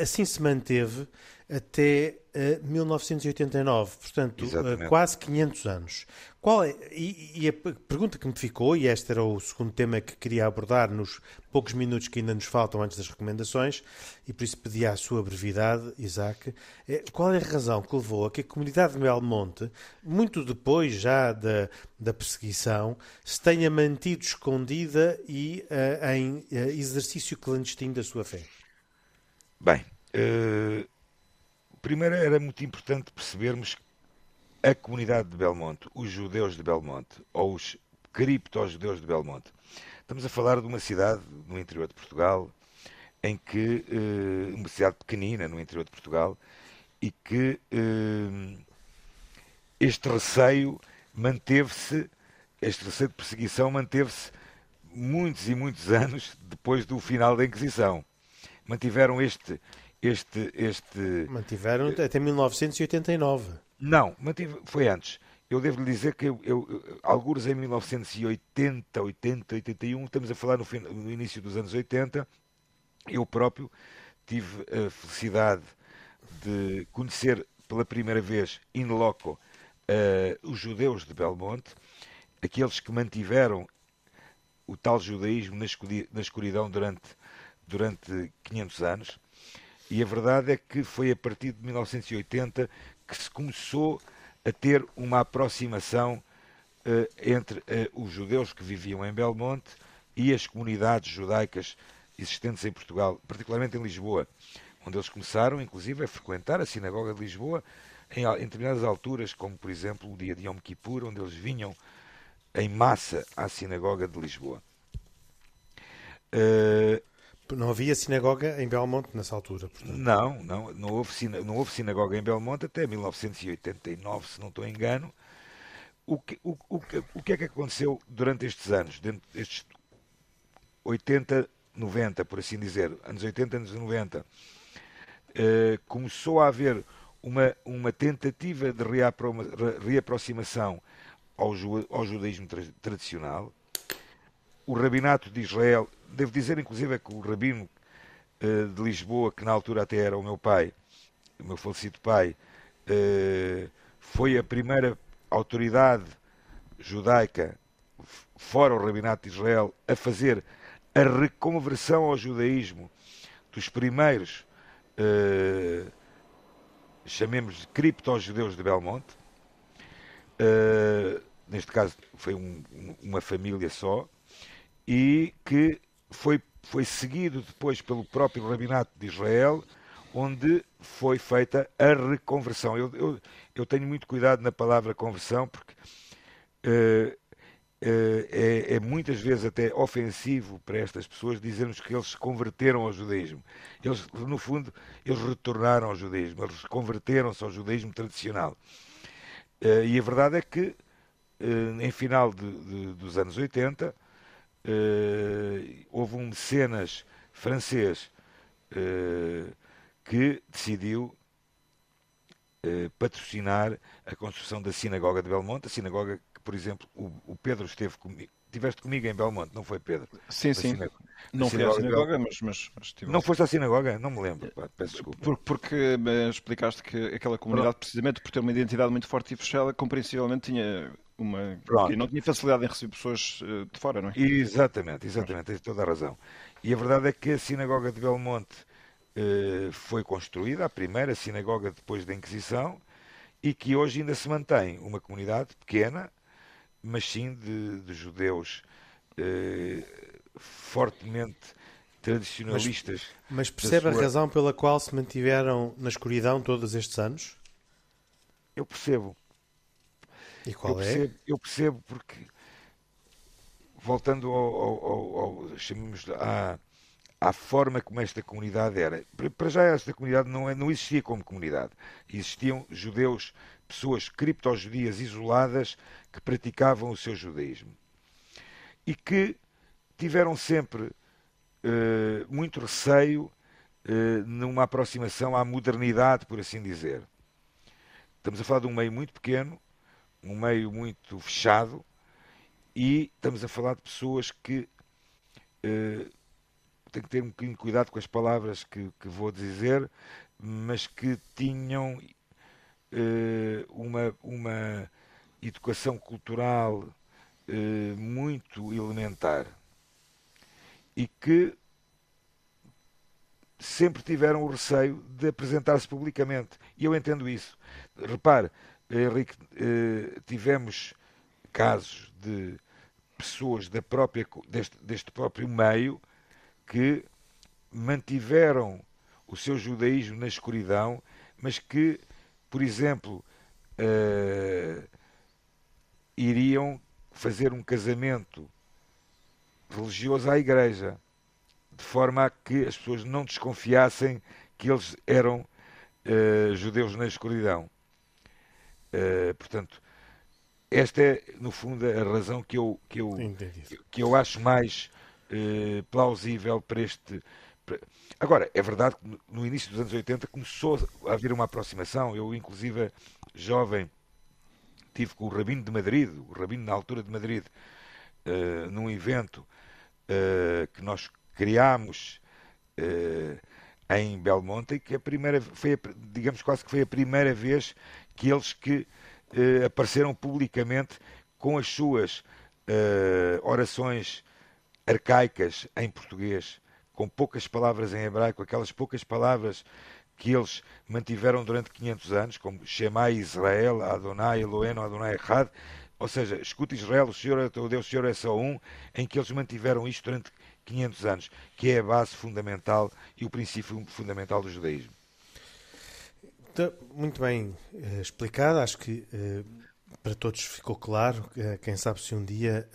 assim 0.00 0.24
se 0.24 0.40
manteve 0.40 1.06
até 1.54 2.18
uh, 2.34 2.66
1989, 2.66 3.96
portanto, 4.00 4.44
uh, 4.46 4.88
quase 4.88 5.18
500 5.18 5.66
anos. 5.66 6.06
Qual 6.40 6.64
é, 6.64 6.74
e, 6.90 7.44
e, 7.44 7.48
a 7.48 7.52
pergunta 7.52 8.18
que 8.18 8.26
me 8.26 8.34
ficou, 8.34 8.74
e 8.74 8.86
este 8.86 9.12
era 9.12 9.22
o 9.22 9.38
segundo 9.38 9.70
tema 9.70 10.00
que 10.00 10.16
queria 10.16 10.46
abordar 10.46 10.90
nos 10.90 11.20
poucos 11.52 11.74
minutos 11.74 12.08
que 12.08 12.18
ainda 12.18 12.34
nos 12.34 12.46
faltam 12.46 12.82
antes 12.82 12.96
das 12.96 13.08
recomendações, 13.08 13.84
e 14.26 14.32
por 14.32 14.42
isso 14.42 14.56
pedi 14.56 14.86
a 14.86 14.96
sua 14.96 15.22
brevidade, 15.22 15.92
Isaac, 15.98 16.54
é, 16.88 17.04
qual 17.12 17.32
é 17.34 17.36
a 17.36 17.40
razão 17.40 17.82
que 17.82 17.94
levou 17.94 18.24
a 18.24 18.30
que 18.30 18.40
a 18.40 18.44
comunidade 18.44 18.94
de 18.94 18.98
Belmonte, 18.98 19.70
muito 20.02 20.44
depois 20.44 20.94
já 20.94 21.32
da, 21.32 21.68
da 22.00 22.14
perseguição, 22.14 22.96
se 23.24 23.40
tenha 23.40 23.70
mantido 23.70 24.24
escondida 24.24 25.20
e 25.28 25.64
uh, 25.70 26.06
em 26.12 26.44
exercício 26.50 27.36
clandestino 27.36 27.94
da 27.94 28.02
sua 28.02 28.24
fé? 28.24 28.42
Bem, 29.60 29.84
uh, 30.16 30.91
primeiro 31.82 32.14
era 32.14 32.38
muito 32.38 32.64
importante 32.64 33.10
percebermos 33.10 33.76
a 34.62 34.72
comunidade 34.72 35.28
de 35.28 35.36
Belmonte, 35.36 35.88
os 35.92 36.08
judeus 36.08 36.56
de 36.56 36.62
Belmonte, 36.62 37.20
ou 37.32 37.54
os 37.54 37.76
cripto-judeus 38.12 39.00
de 39.00 39.06
Belmonte. 39.06 39.52
Estamos 40.00 40.24
a 40.24 40.28
falar 40.28 40.60
de 40.60 40.66
uma 40.66 40.78
cidade 40.78 41.20
no 41.48 41.58
interior 41.58 41.88
de 41.88 41.94
Portugal, 41.94 42.48
em 43.20 43.36
que, 43.36 43.84
uh, 43.88 44.54
uma 44.54 44.68
cidade 44.68 44.96
pequenina 44.96 45.48
no 45.48 45.60
interior 45.60 45.84
de 45.84 45.90
Portugal, 45.90 46.38
e 47.00 47.10
que 47.10 47.58
uh, 47.72 48.64
este 49.80 50.08
receio 50.08 50.80
manteve-se, 51.12 52.08
este 52.60 52.84
receio 52.84 53.08
de 53.08 53.16
perseguição 53.16 53.68
manteve-se 53.72 54.30
muitos 54.94 55.48
e 55.48 55.54
muitos 55.56 55.90
anos 55.90 56.36
depois 56.42 56.86
do 56.86 57.00
final 57.00 57.36
da 57.36 57.44
Inquisição. 57.44 58.04
Mantiveram 58.64 59.20
este, 59.20 59.60
este, 60.02 60.50
este. 60.54 60.98
Mantiveram 61.30 61.88
até 61.88 62.18
1989. 62.18 63.52
Não, 63.78 64.16
mantive, 64.18 64.60
foi 64.64 64.88
antes. 64.88 65.20
Eu 65.48 65.60
devo 65.60 65.82
lhe 65.82 65.90
dizer 65.90 66.14
que 66.14 66.26
eu, 66.26 66.40
eu, 66.42 66.98
alguns 67.02 67.46
em 67.46 67.54
1980, 67.54 69.02
80, 69.02 69.54
81, 69.54 70.04
estamos 70.04 70.30
a 70.30 70.34
falar 70.34 70.56
no, 70.56 70.64
fim, 70.64 70.78
no 70.78 71.10
início 71.10 71.42
dos 71.42 71.56
anos 71.56 71.74
80, 71.74 72.26
eu 73.08 73.26
próprio 73.26 73.70
tive 74.26 74.62
a 74.62 74.90
felicidade 74.90 75.62
de 76.42 76.86
conhecer 76.90 77.46
pela 77.68 77.84
primeira 77.84 78.20
vez 78.20 78.60
in 78.74 78.86
loco 78.86 79.32
uh, 79.32 80.50
os 80.50 80.58
judeus 80.58 81.04
de 81.04 81.12
Belmonte, 81.12 81.74
aqueles 82.42 82.80
que 82.80 82.90
mantiveram 82.90 83.66
o 84.66 84.76
tal 84.76 84.98
judaísmo 84.98 85.56
na 86.12 86.20
escuridão 86.20 86.70
durante, 86.70 87.16
durante 87.66 88.32
500 88.44 88.82
anos. 88.82 89.18
E 89.92 90.02
a 90.02 90.06
verdade 90.06 90.52
é 90.52 90.56
que 90.56 90.82
foi 90.82 91.10
a 91.10 91.16
partir 91.16 91.52
de 91.52 91.62
1980 91.62 92.70
que 93.06 93.14
se 93.14 93.30
começou 93.30 94.00
a 94.42 94.50
ter 94.50 94.82
uma 94.96 95.20
aproximação 95.20 96.14
uh, 96.86 97.06
entre 97.22 97.58
uh, 97.58 98.02
os 98.02 98.10
judeus 98.10 98.54
que 98.54 98.64
viviam 98.64 99.04
em 99.04 99.12
Belmonte 99.12 99.76
e 100.16 100.32
as 100.32 100.46
comunidades 100.46 101.12
judaicas 101.12 101.76
existentes 102.18 102.64
em 102.64 102.72
Portugal, 102.72 103.20
particularmente 103.28 103.76
em 103.76 103.82
Lisboa, 103.82 104.26
onde 104.86 104.96
eles 104.96 105.10
começaram, 105.10 105.60
inclusive, 105.60 106.04
a 106.04 106.08
frequentar 106.08 106.58
a 106.58 106.64
sinagoga 106.64 107.12
de 107.12 107.20
Lisboa 107.20 107.62
em, 108.16 108.24
em 108.24 108.44
determinadas 108.44 108.84
alturas, 108.84 109.34
como 109.34 109.58
por 109.58 109.70
exemplo 109.70 110.10
o 110.10 110.16
dia 110.16 110.34
de 110.34 110.46
Yom 110.46 110.56
Kippur, 110.56 111.04
onde 111.04 111.20
eles 111.20 111.34
vinham 111.34 111.76
em 112.54 112.66
massa 112.66 113.26
à 113.36 113.46
sinagoga 113.46 114.08
de 114.08 114.18
Lisboa. 114.18 114.62
Uh, 116.34 117.11
não 117.56 117.70
havia 117.70 117.94
sinagoga 117.94 118.62
em 118.62 118.68
Belmonte 118.68 119.08
nessa 119.14 119.34
altura, 119.34 119.68
portanto. 119.68 119.96
Não, 119.96 120.42
não, 120.42 120.72
não 120.72 120.88
houve, 120.90 121.28
não 121.28 121.56
houve 121.56 121.70
sinagoga 121.70 122.16
em 122.16 122.22
Belmonte 122.22 122.66
até 122.66 122.86
1989, 122.86 124.26
se 124.26 124.40
não 124.40 124.48
estou 124.48 124.66
engano. 124.66 125.12
O 126.06 126.18
que, 126.18 126.38
o, 126.42 126.56
o, 126.68 126.82
o 127.14 127.22
que 127.22 127.32
é 127.32 127.36
que 127.36 127.44
aconteceu 127.44 128.00
durante 128.08 128.44
estes 128.44 128.72
anos, 128.72 128.98
dentro 128.98 129.22
destes 129.32 129.64
80, 130.84 131.48
90, 131.76 132.24
por 132.24 132.38
assim 132.38 132.58
dizer, 132.58 132.96
anos 133.04 133.22
80, 133.22 133.56
anos 133.56 133.72
90, 133.72 134.18
uh, 134.18 134.24
eh, 135.34 135.78
começou 135.86 136.40
a 136.40 136.48
haver 136.48 136.84
uma, 137.22 137.56
uma 137.64 137.92
tentativa 137.92 138.72
de 138.72 138.82
reapro, 138.82 139.32
reaproximação 139.80 140.82
ao, 141.36 141.52
ao 141.90 142.04
judaísmo 142.04 142.46
tra 142.46 142.62
tradicional. 142.80 143.52
O 144.66 144.74
rabinato 144.74 145.30
de 145.30 145.40
Israel 145.40 145.88
devo 146.12 146.30
dizer, 146.30 146.58
inclusive, 146.58 146.94
é 146.94 146.98
que 146.98 147.12
o 147.12 147.20
rabino 147.20 147.68
uh, 148.42 148.68
de 148.68 148.82
Lisboa, 148.82 149.32
que 149.32 149.44
na 149.44 149.50
altura 149.50 149.82
até 149.82 149.96
era 149.96 150.16
o 150.16 150.22
meu 150.22 150.36
pai, 150.38 150.72
o 151.40 151.44
meu 151.44 151.56
falecido 151.56 151.98
pai, 152.00 152.36
uh, 152.88 153.70
foi 153.98 154.36
a 154.36 154.44
primeira 154.44 154.98
autoridade 155.30 156.04
judaica, 156.78 157.58
fora 158.36 158.74
o 158.74 158.84
Rabinato 158.84 159.28
de 159.28 159.34
Israel, 159.34 159.74
a 159.86 159.96
fazer 159.96 160.44
a 160.94 161.02
reconversão 161.02 162.04
ao 162.04 162.16
judaísmo 162.16 162.90
dos 163.50 163.68
primeiros, 163.68 164.46
uh, 164.98 165.90
chamemos 167.04 167.60
de 167.60 167.66
cripto-judeus 167.68 168.56
de 168.56 168.62
Belmonte. 168.62 169.22
Neste 171.46 171.70
caso 171.70 171.94
foi 172.14 172.34
um, 172.34 172.64
uma 173.00 173.20
família 173.20 173.68
só, 173.68 174.08
e 174.88 175.32
que 175.44 175.80
foi, 176.12 176.40
foi 176.62 176.84
seguido 176.84 177.42
depois 177.42 177.80
pelo 177.80 178.04
próprio 178.04 178.48
Rabinato 178.48 178.90
de 178.96 179.06
Israel, 179.06 179.64
onde 180.14 180.64
foi 180.80 181.18
feita 181.18 181.68
a 181.78 181.94
reconversão. 181.94 182.76
Eu, 182.76 182.90
eu, 182.94 183.20
eu 183.54 183.66
tenho 183.66 183.86
muito 183.86 184.06
cuidado 184.06 184.42
na 184.42 184.52
palavra 184.52 184.94
conversão, 184.94 185.48
porque 185.48 185.74
uh, 186.66 187.08
uh, 187.08 188.28
é, 188.30 188.74
é, 188.74 188.80
muitas 188.80 189.20
vezes 189.20 189.44
até 189.44 189.72
ofensivo 189.74 190.60
para 190.60 190.78
estas 190.78 191.06
pessoas 191.06 191.40
dizermos 191.40 191.80
que 191.80 191.94
eles 191.94 192.08
se 192.08 192.16
converteram 192.16 192.82
ao 192.82 192.92
judaísmo. 192.92 193.42
Eles, 193.82 194.06
no 194.12 194.38
fundo, 194.38 194.72
eles 195.04 195.20
retornaram 195.20 195.88
ao 195.88 195.96
judaísmo, 195.96 196.44
eles 196.44 196.62
converteram-se 196.64 197.42
ao 197.42 197.50
judaísmo 197.50 197.92
tradicional. 197.92 198.56
Uh, 199.62 199.84
e 199.84 199.98
a 199.98 200.02
verdade 200.02 200.36
é 200.36 200.42
que, 200.42 200.74
em 201.80 201.90
final 201.90 202.32
de, 202.32 202.48
de, 202.52 202.86
dos 202.94 203.18
anos 203.18 203.36
80, 203.36 203.92
houve 205.90 206.16
um 206.16 206.28
mecenas 206.28 207.04
francês 207.32 208.10
que 210.04 210.42
decidiu 210.48 211.16
eh, 212.64 212.88
patrocinar 212.96 213.76
a 214.06 214.14
construção 214.14 214.62
da 214.62 214.70
sinagoga 214.72 215.20
de 215.20 215.28
Belmonte, 215.28 215.66
a 215.66 215.68
sinagoga 215.68 216.20
que, 216.32 216.40
por 216.44 216.54
exemplo, 216.54 216.88
o, 216.94 217.10
o 217.26 217.36
Pedro 217.36 217.66
esteve 217.66 217.98
comigo. 217.98 218.30
Tiveste 218.52 218.82
comigo 218.82 219.04
em 219.04 219.14
Belmonte, 219.14 219.52
não 219.52 219.64
foi, 219.64 219.80
Pedro? 219.80 220.06
Sim, 220.28 220.54
sim. 220.54 220.74
Sinagoga, 220.74 221.04
não 221.32 221.50
fui 221.50 221.64
à 221.64 221.72
sinagoga, 221.72 222.18
mas, 222.20 222.40
mas, 222.40 222.70
mas 222.78 222.94
Não 223.02 223.20
foste 223.20 223.42
à 223.42 223.48
sinagoga? 223.48 223.98
Não 223.98 224.10
me 224.10 224.20
lembro, 224.20 224.48
pá, 224.52 224.68
peço 224.76 224.92
desculpa. 224.92 225.18
Por, 225.20 225.36
porque 225.38 225.96
me 225.96 226.30
explicaste 226.30 226.84
que 226.84 227.06
aquela 227.06 227.36
comunidade, 227.36 227.78
precisamente 227.78 228.20
por 228.20 228.30
ter 228.30 228.38
uma 228.38 228.52
identidade 228.52 228.92
muito 228.92 229.08
forte 229.08 229.34
e 229.34 229.36
fechada, 229.36 229.74
compreensivelmente 229.74 230.52
tinha 230.52 230.92
uma. 231.22 231.58
Pronto. 231.64 231.96
não 231.96 232.06
tinha 232.08 232.22
facilidade 232.22 232.64
em 232.64 232.68
receber 232.68 232.92
pessoas 232.92 233.40
eh, 233.42 233.66
de 233.72 233.78
fora, 233.78 234.02
não 234.02 234.10
é? 234.10 234.12
Exatamente, 234.16 235.06
exatamente, 235.06 235.46
tens 235.46 235.60
toda 235.60 235.82
a 235.82 235.86
razão. 235.86 236.18
E 236.62 236.72
a 236.72 236.76
verdade 236.76 237.08
é 237.08 237.12
que 237.12 237.30
a 237.30 237.38
sinagoga 237.38 237.90
de 237.90 238.00
Belmonte 238.00 238.56
eh, 239.14 239.70
foi 239.72 240.02
construída, 240.02 240.64
a 240.64 240.68
primeira 240.68 241.14
sinagoga 241.14 241.70
depois 241.70 242.04
da 242.04 242.14
Inquisição, 242.14 242.80
e 243.42 243.52
que 243.52 243.74
hoje 243.74 244.00
ainda 244.00 244.14
se 244.14 244.28
mantém 244.28 244.78
uma 244.78 245.00
comunidade 245.00 245.56
pequena, 245.56 246.10
mas 246.82 247.08
sim 247.08 247.34
de, 247.34 247.80
de 247.80 247.94
judeus 247.94 248.62
eh, 249.16 249.82
fortemente 250.36 251.54
tradicionalistas. 252.00 253.02
Mas, 253.30 253.48
mas 253.48 253.50
percebe 253.50 253.90
sua... 253.90 254.00
a 254.00 254.02
razão 254.02 254.28
pela 254.28 254.52
qual 254.52 254.78
se 254.80 254.94
mantiveram 254.94 255.74
na 255.78 255.88
escuridão 255.88 256.40
todos 256.40 256.74
estes 256.74 256.98
anos? 256.98 257.36
Eu 258.54 258.66
percebo. 258.66 259.16
E 260.46 260.54
qual 260.54 260.74
eu 260.74 260.80
é? 260.80 260.84
Percebo, 260.84 261.14
eu 261.26 261.38
percebo 261.38 261.84
porque, 261.86 262.26
voltando 263.80 264.30
ao, 264.30 264.54
ao, 264.54 264.84
ao, 264.84 265.18
ao 265.50 265.58
chamemos 265.58 266.08
à, 266.10 266.58
à 267.20 267.32
forma 267.32 267.80
como 267.80 268.00
esta 268.00 268.22
comunidade 268.22 268.80
era. 268.80 269.04
Para 269.36 269.48
já 269.48 269.62
esta 269.62 269.94
comunidade 269.94 270.28
não, 270.28 270.50
é, 270.50 270.54
não 270.54 270.70
existia 270.70 271.02
como 271.02 271.22
comunidade. 271.22 271.72
Existiam 272.12 272.66
judeus, 272.68 273.32
pessoas 273.68 274.08
cripto-judias 274.08 275.00
isoladas 275.00 275.76
que 276.10 276.20
praticavam 276.20 276.90
o 276.90 276.96
seu 276.96 277.14
judaísmo. 277.14 277.72
E 278.84 278.94
que 278.94 279.36
tiveram 279.96 280.36
sempre 280.36 280.82
uh, 281.62 282.26
muito 282.28 282.58
receio 282.58 283.30
uh, 283.88 284.26
numa 284.26 284.64
aproximação 284.64 285.36
à 285.36 285.44
modernidade, 285.44 286.26
por 286.26 286.40
assim 286.40 286.60
dizer. 286.60 287.02
Estamos 288.16 288.40
a 288.40 288.44
falar 288.44 288.60
de 288.60 288.66
um 288.66 288.74
meio 288.74 288.90
muito 288.90 289.12
pequeno, 289.12 289.60
um 290.22 290.36
meio 290.36 290.70
muito 290.70 291.18
fechado, 291.20 291.84
e 292.74 293.10
estamos 293.14 293.44
a 293.44 293.48
falar 293.48 293.74
de 293.74 293.82
pessoas 293.82 294.30
que 294.30 294.68
uh, 295.64 296.10
tenho 296.90 297.02
que 297.02 297.08
ter 297.08 297.22
um 297.22 297.28
bocadinho 297.28 297.52
de 297.52 297.58
cuidado 297.58 297.90
com 297.90 297.98
as 297.98 298.06
palavras 298.06 298.64
que, 298.64 298.90
que 299.00 299.08
vou 299.08 299.32
dizer, 299.32 299.90
mas 300.38 300.86
que 300.86 301.18
tinham 301.34 301.98
uh, 302.92 303.72
uma, 303.72 304.14
uma 304.22 304.90
educação 305.40 305.98
cultural 305.98 306.80
uh, 306.80 307.96
muito 307.98 308.72
elementar 308.72 309.46
e 310.96 311.08
que 311.08 311.56
sempre 313.58 314.02
tiveram 314.02 314.42
o 314.42 314.48
receio 314.48 315.02
de 315.10 315.28
apresentar-se 315.28 315.86
publicamente. 315.86 316.58
E 316.76 316.84
eu 316.84 316.94
entendo 316.94 317.28
isso. 317.28 317.56
Repare, 317.96 318.50
Henrique, 318.92 319.34
uh, 319.34 320.20
tivemos 320.26 320.92
casos 321.52 322.12
de 322.20 322.58
pessoas 323.16 323.68
da 323.68 323.80
própria, 323.80 324.26
deste, 324.48 324.76
deste 324.82 325.10
próprio 325.10 325.48
meio 325.48 326.00
que 326.66 327.04
mantiveram 327.70 328.80
o 329.26 329.36
seu 329.36 329.56
judaísmo 329.56 330.18
na 330.18 330.26
escuridão, 330.26 331.02
mas 331.40 331.58
que, 331.58 331.98
por 332.50 332.62
exemplo, 332.62 333.24
uh, 333.78 334.88
iriam 336.16 336.80
fazer 337.12 337.52
um 337.52 337.62
casamento 337.62 338.48
religioso 339.70 340.30
à 340.30 340.38
igreja, 340.38 340.98
de 341.70 341.82
forma 341.82 342.26
a 342.26 342.30
que 342.30 342.66
as 342.66 342.76
pessoas 342.76 343.04
não 343.04 343.24
desconfiassem 343.24 344.22
que 344.58 344.70
eles 344.70 344.96
eram 345.06 345.40
uh, 345.40 346.54
judeus 346.54 346.94
na 346.94 347.06
escuridão. 347.06 347.70
Uh, 348.92 349.34
portanto, 349.34 349.80
esta 350.70 351.02
é, 351.02 351.22
no 351.40 351.50
fundo, 351.50 351.86
a 351.86 352.02
razão 352.04 352.42
que 352.42 352.56
eu, 352.56 352.80
que 352.88 353.00
eu, 353.00 353.10
que 353.90 354.02
eu 354.02 354.14
acho 354.14 354.40
mais 354.40 354.90
eh, 355.32 355.82
plausível 355.90 356.60
para 356.60 356.82
este. 356.82 357.22
Agora, 358.20 358.50
é 358.52 358.60
verdade 358.60 358.96
que 358.96 359.18
no 359.30 359.46
início 359.46 359.70
dos 359.70 359.80
anos 359.80 359.92
80 359.92 360.26
começou 360.26 360.78
a 361.06 361.14
haver 361.14 361.32
uma 361.32 361.44
aproximação. 361.44 362.14
Eu, 362.14 362.34
inclusive, 362.34 362.92
jovem, 363.34 363.90
tive 364.92 365.14
com 365.14 365.24
o 365.24 365.28
Rabino 365.28 365.62
de 365.62 365.70
Madrid, 365.70 366.10
o 366.28 366.32
Rabino 366.32 366.64
na 366.64 366.72
altura 366.72 367.02
de 367.02 367.10
Madrid, 367.10 367.44
uh, 368.26 368.70
num 368.70 368.90
evento 368.90 369.38
uh, 369.38 370.66
que 370.74 370.82
nós 370.82 371.08
criámos 371.34 372.20
uh, 372.78 373.38
em 373.98 374.18
Belmonte, 374.18 374.78
que 374.78 374.94
a 374.94 375.00
primeira 375.00 375.40
foi, 375.40 375.78
digamos 376.12 376.42
quase 376.42 376.64
que 376.64 376.70
foi 376.70 376.80
a 376.82 376.86
primeira 376.86 377.34
vez 377.34 377.74
que 378.14 378.30
eles 378.30 378.52
que 378.52 378.86
apareceram 379.64 380.14
publicamente 380.14 380.98
com 381.38 381.58
as 381.58 381.66
suas 381.66 382.22
orações 383.42 384.22
arcaicas 384.86 385.66
em 385.76 385.88
português, 385.90 386.60
com 386.92 387.08
poucas 387.08 387.48
palavras 387.48 387.94
em 387.94 388.02
hebraico, 388.02 388.42
aquelas 388.42 388.70
poucas 388.70 389.02
palavras 389.02 389.64
que 390.16 390.32
eles 390.32 390.62
mantiveram 390.88 391.44
durante 391.44 391.70
500 391.70 392.12
anos, 392.12 392.36
como 392.36 392.64
Shema 392.64 393.10
Israel, 393.10 393.82
Adonai 393.82 394.42
Eloeno, 394.42 394.82
Adonai 394.82 395.14
Echad, 395.14 395.48
ou 395.98 396.08
seja, 396.08 396.36
escuta 396.40 396.74
Israel, 396.74 397.08
o 397.08 397.14
Senhor 397.14 397.38
é 397.38 397.48
teu 397.48 397.68
Deus, 397.68 397.86
o 397.86 397.90
Senhor 397.90 398.04
é 398.04 398.12
só 398.12 398.36
um, 398.36 398.58
em 398.94 399.06
que 399.06 399.18
eles 399.18 399.30
mantiveram 399.30 399.86
isto 399.88 400.04
durante 400.04 400.30
500 400.64 401.04
anos, 401.06 401.30
que 401.56 401.70
é 401.70 401.78
a 401.78 401.82
base 401.82 402.14
fundamental 402.14 402.90
e 403.16 403.24
o 403.24 403.30
princípio 403.30 403.84
fundamental 403.86 404.42
do 404.42 404.50
judaísmo. 404.50 404.92
Então, 406.52 406.72
muito 406.94 407.20
bem 407.20 407.56
uh, 407.72 408.00
explicado, 408.00 408.58
acho 408.58 408.76
que 408.76 409.06
uh, 409.12 409.62
para 410.02 410.14
todos 410.14 410.42
ficou 410.42 410.74
claro, 410.74 411.30
quem 411.60 411.76
sabe 411.76 412.00
se 412.00 412.14
um 412.14 412.24
dia 412.24 412.68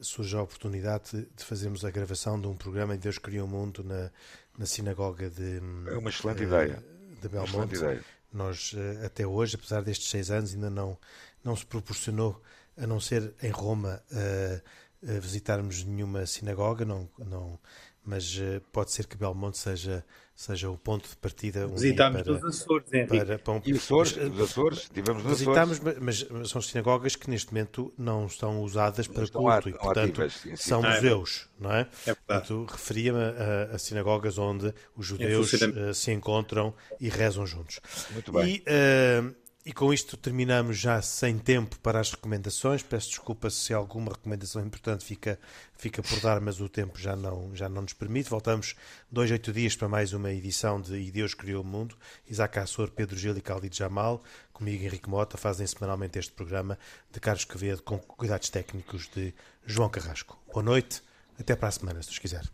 surge 0.00 0.36
a 0.36 0.42
oportunidade 0.42 1.26
de 1.34 1.44
fazermos 1.44 1.84
a 1.84 1.90
gravação 1.90 2.38
de 2.38 2.48
um 2.48 2.56
programa 2.56 2.94
em 2.94 2.98
Deus 2.98 3.18
Criou 3.18 3.46
o 3.46 3.48
Mundo 3.48 3.84
na, 3.84 4.10
na 4.58 4.66
sinagoga 4.66 5.30
de, 5.30 5.58
é 5.86 5.96
uma 5.96 6.10
excelente 6.10 6.42
ideia. 6.42 6.84
de 7.22 7.28
Belmonte. 7.28 7.76
Ideia. 7.76 8.04
Nós, 8.32 8.74
até 9.04 9.24
hoje, 9.24 9.54
apesar 9.54 9.80
destes 9.82 10.10
seis 10.10 10.30
anos, 10.30 10.54
ainda 10.54 10.68
não, 10.68 10.98
não 11.42 11.56
se 11.56 11.64
proporcionou, 11.64 12.42
a 12.76 12.86
não 12.86 12.98
ser 12.98 13.32
em 13.40 13.50
Roma, 13.50 14.02
visitarmos 15.20 15.84
nenhuma 15.84 16.26
sinagoga, 16.26 16.84
não, 16.84 17.08
não, 17.18 17.58
mas 18.04 18.38
pode 18.72 18.92
ser 18.92 19.06
que 19.06 19.16
Belmonte 19.16 19.58
seja 19.58 20.04
seja 20.36 20.68
o 20.68 20.76
ponto 20.76 21.08
de 21.08 21.16
partida. 21.16 21.66
Visitámos 21.66 22.22
para, 22.22 22.32
os 22.32 22.44
Açores, 22.44 22.92
Henrique. 22.92 23.16
Para, 23.16 23.38
para 23.38 23.52
um... 23.54 23.62
E 23.64 23.72
Açores, 23.72 24.16
os 24.16 24.40
Açores, 24.40 24.90
tivemos 24.92 25.24
nos 25.24 25.38
Visitámos, 25.38 25.80
mas, 25.80 26.28
mas, 26.28 26.50
são 26.50 26.60
sinagogas 26.60 27.16
que 27.16 27.30
neste 27.30 27.52
momento 27.52 27.92
não 27.96 28.26
estão 28.26 28.60
usadas 28.60 29.08
para 29.08 29.26
culto 29.26 29.48
ar, 29.48 29.66
e, 29.66 29.72
portanto, 29.72 30.22
ativas, 30.22 30.34
sim, 30.34 30.50
sim. 30.50 30.56
são 30.56 30.84
ah, 30.84 30.88
é 30.88 30.94
museus, 30.94 31.48
não 31.58 31.72
é? 31.72 31.88
é 32.06 32.14
portanto, 32.14 32.66
referia-me 32.70 33.18
a, 33.18 33.74
a, 33.74 33.78
sinagogas 33.78 34.36
onde 34.36 34.74
os 34.94 35.06
judeus 35.06 35.54
uh, 35.54 35.94
se 35.94 36.12
encontram 36.12 36.74
e 37.00 37.08
rezam 37.08 37.46
juntos. 37.46 37.80
Muito 38.10 38.30
bem. 38.30 38.56
E, 38.56 38.64
uh, 38.68 39.34
E 39.68 39.72
com 39.72 39.92
isto 39.92 40.16
terminamos 40.16 40.78
já 40.78 41.02
sem 41.02 41.40
tempo 41.40 41.76
para 41.80 41.98
as 41.98 42.12
recomendações. 42.12 42.84
Peço 42.84 43.08
desculpa 43.08 43.50
se 43.50 43.74
alguma 43.74 44.12
recomendação 44.12 44.64
importante 44.64 45.04
fica, 45.04 45.40
fica 45.76 46.00
por 46.04 46.20
dar, 46.20 46.40
mas 46.40 46.60
o 46.60 46.68
tempo 46.68 46.96
já 46.96 47.16
não, 47.16 47.50
já 47.52 47.68
não 47.68 47.82
nos 47.82 47.92
permite. 47.92 48.30
Voltamos 48.30 48.76
dois, 49.10 49.28
oito 49.28 49.52
dias 49.52 49.74
para 49.74 49.88
mais 49.88 50.12
uma 50.12 50.30
edição 50.30 50.80
de 50.80 50.94
E 50.94 51.10
Deus 51.10 51.34
Criou 51.34 51.64
o 51.64 51.66
Mundo. 51.66 51.96
Isaac 52.30 52.60
Assor, 52.60 52.92
Pedro 52.92 53.18
Gil 53.18 53.36
e 53.36 53.40
Khalid 53.40 53.76
Jamal, 53.76 54.22
comigo 54.52 54.84
Henrique 54.84 55.10
Mota, 55.10 55.36
fazem 55.36 55.66
semanalmente 55.66 56.16
este 56.16 56.30
programa 56.30 56.78
de 57.12 57.18
Carlos 57.18 57.44
Quevedo 57.44 57.82
com 57.82 57.98
cuidados 57.98 58.48
técnicos 58.48 59.08
de 59.08 59.34
João 59.66 59.90
Carrasco. 59.90 60.38
Boa 60.52 60.62
noite, 60.62 61.02
até 61.40 61.56
para 61.56 61.70
a 61.70 61.72
semana, 61.72 62.00
se 62.02 62.10
Deus 62.10 62.20
quiser. 62.20 62.44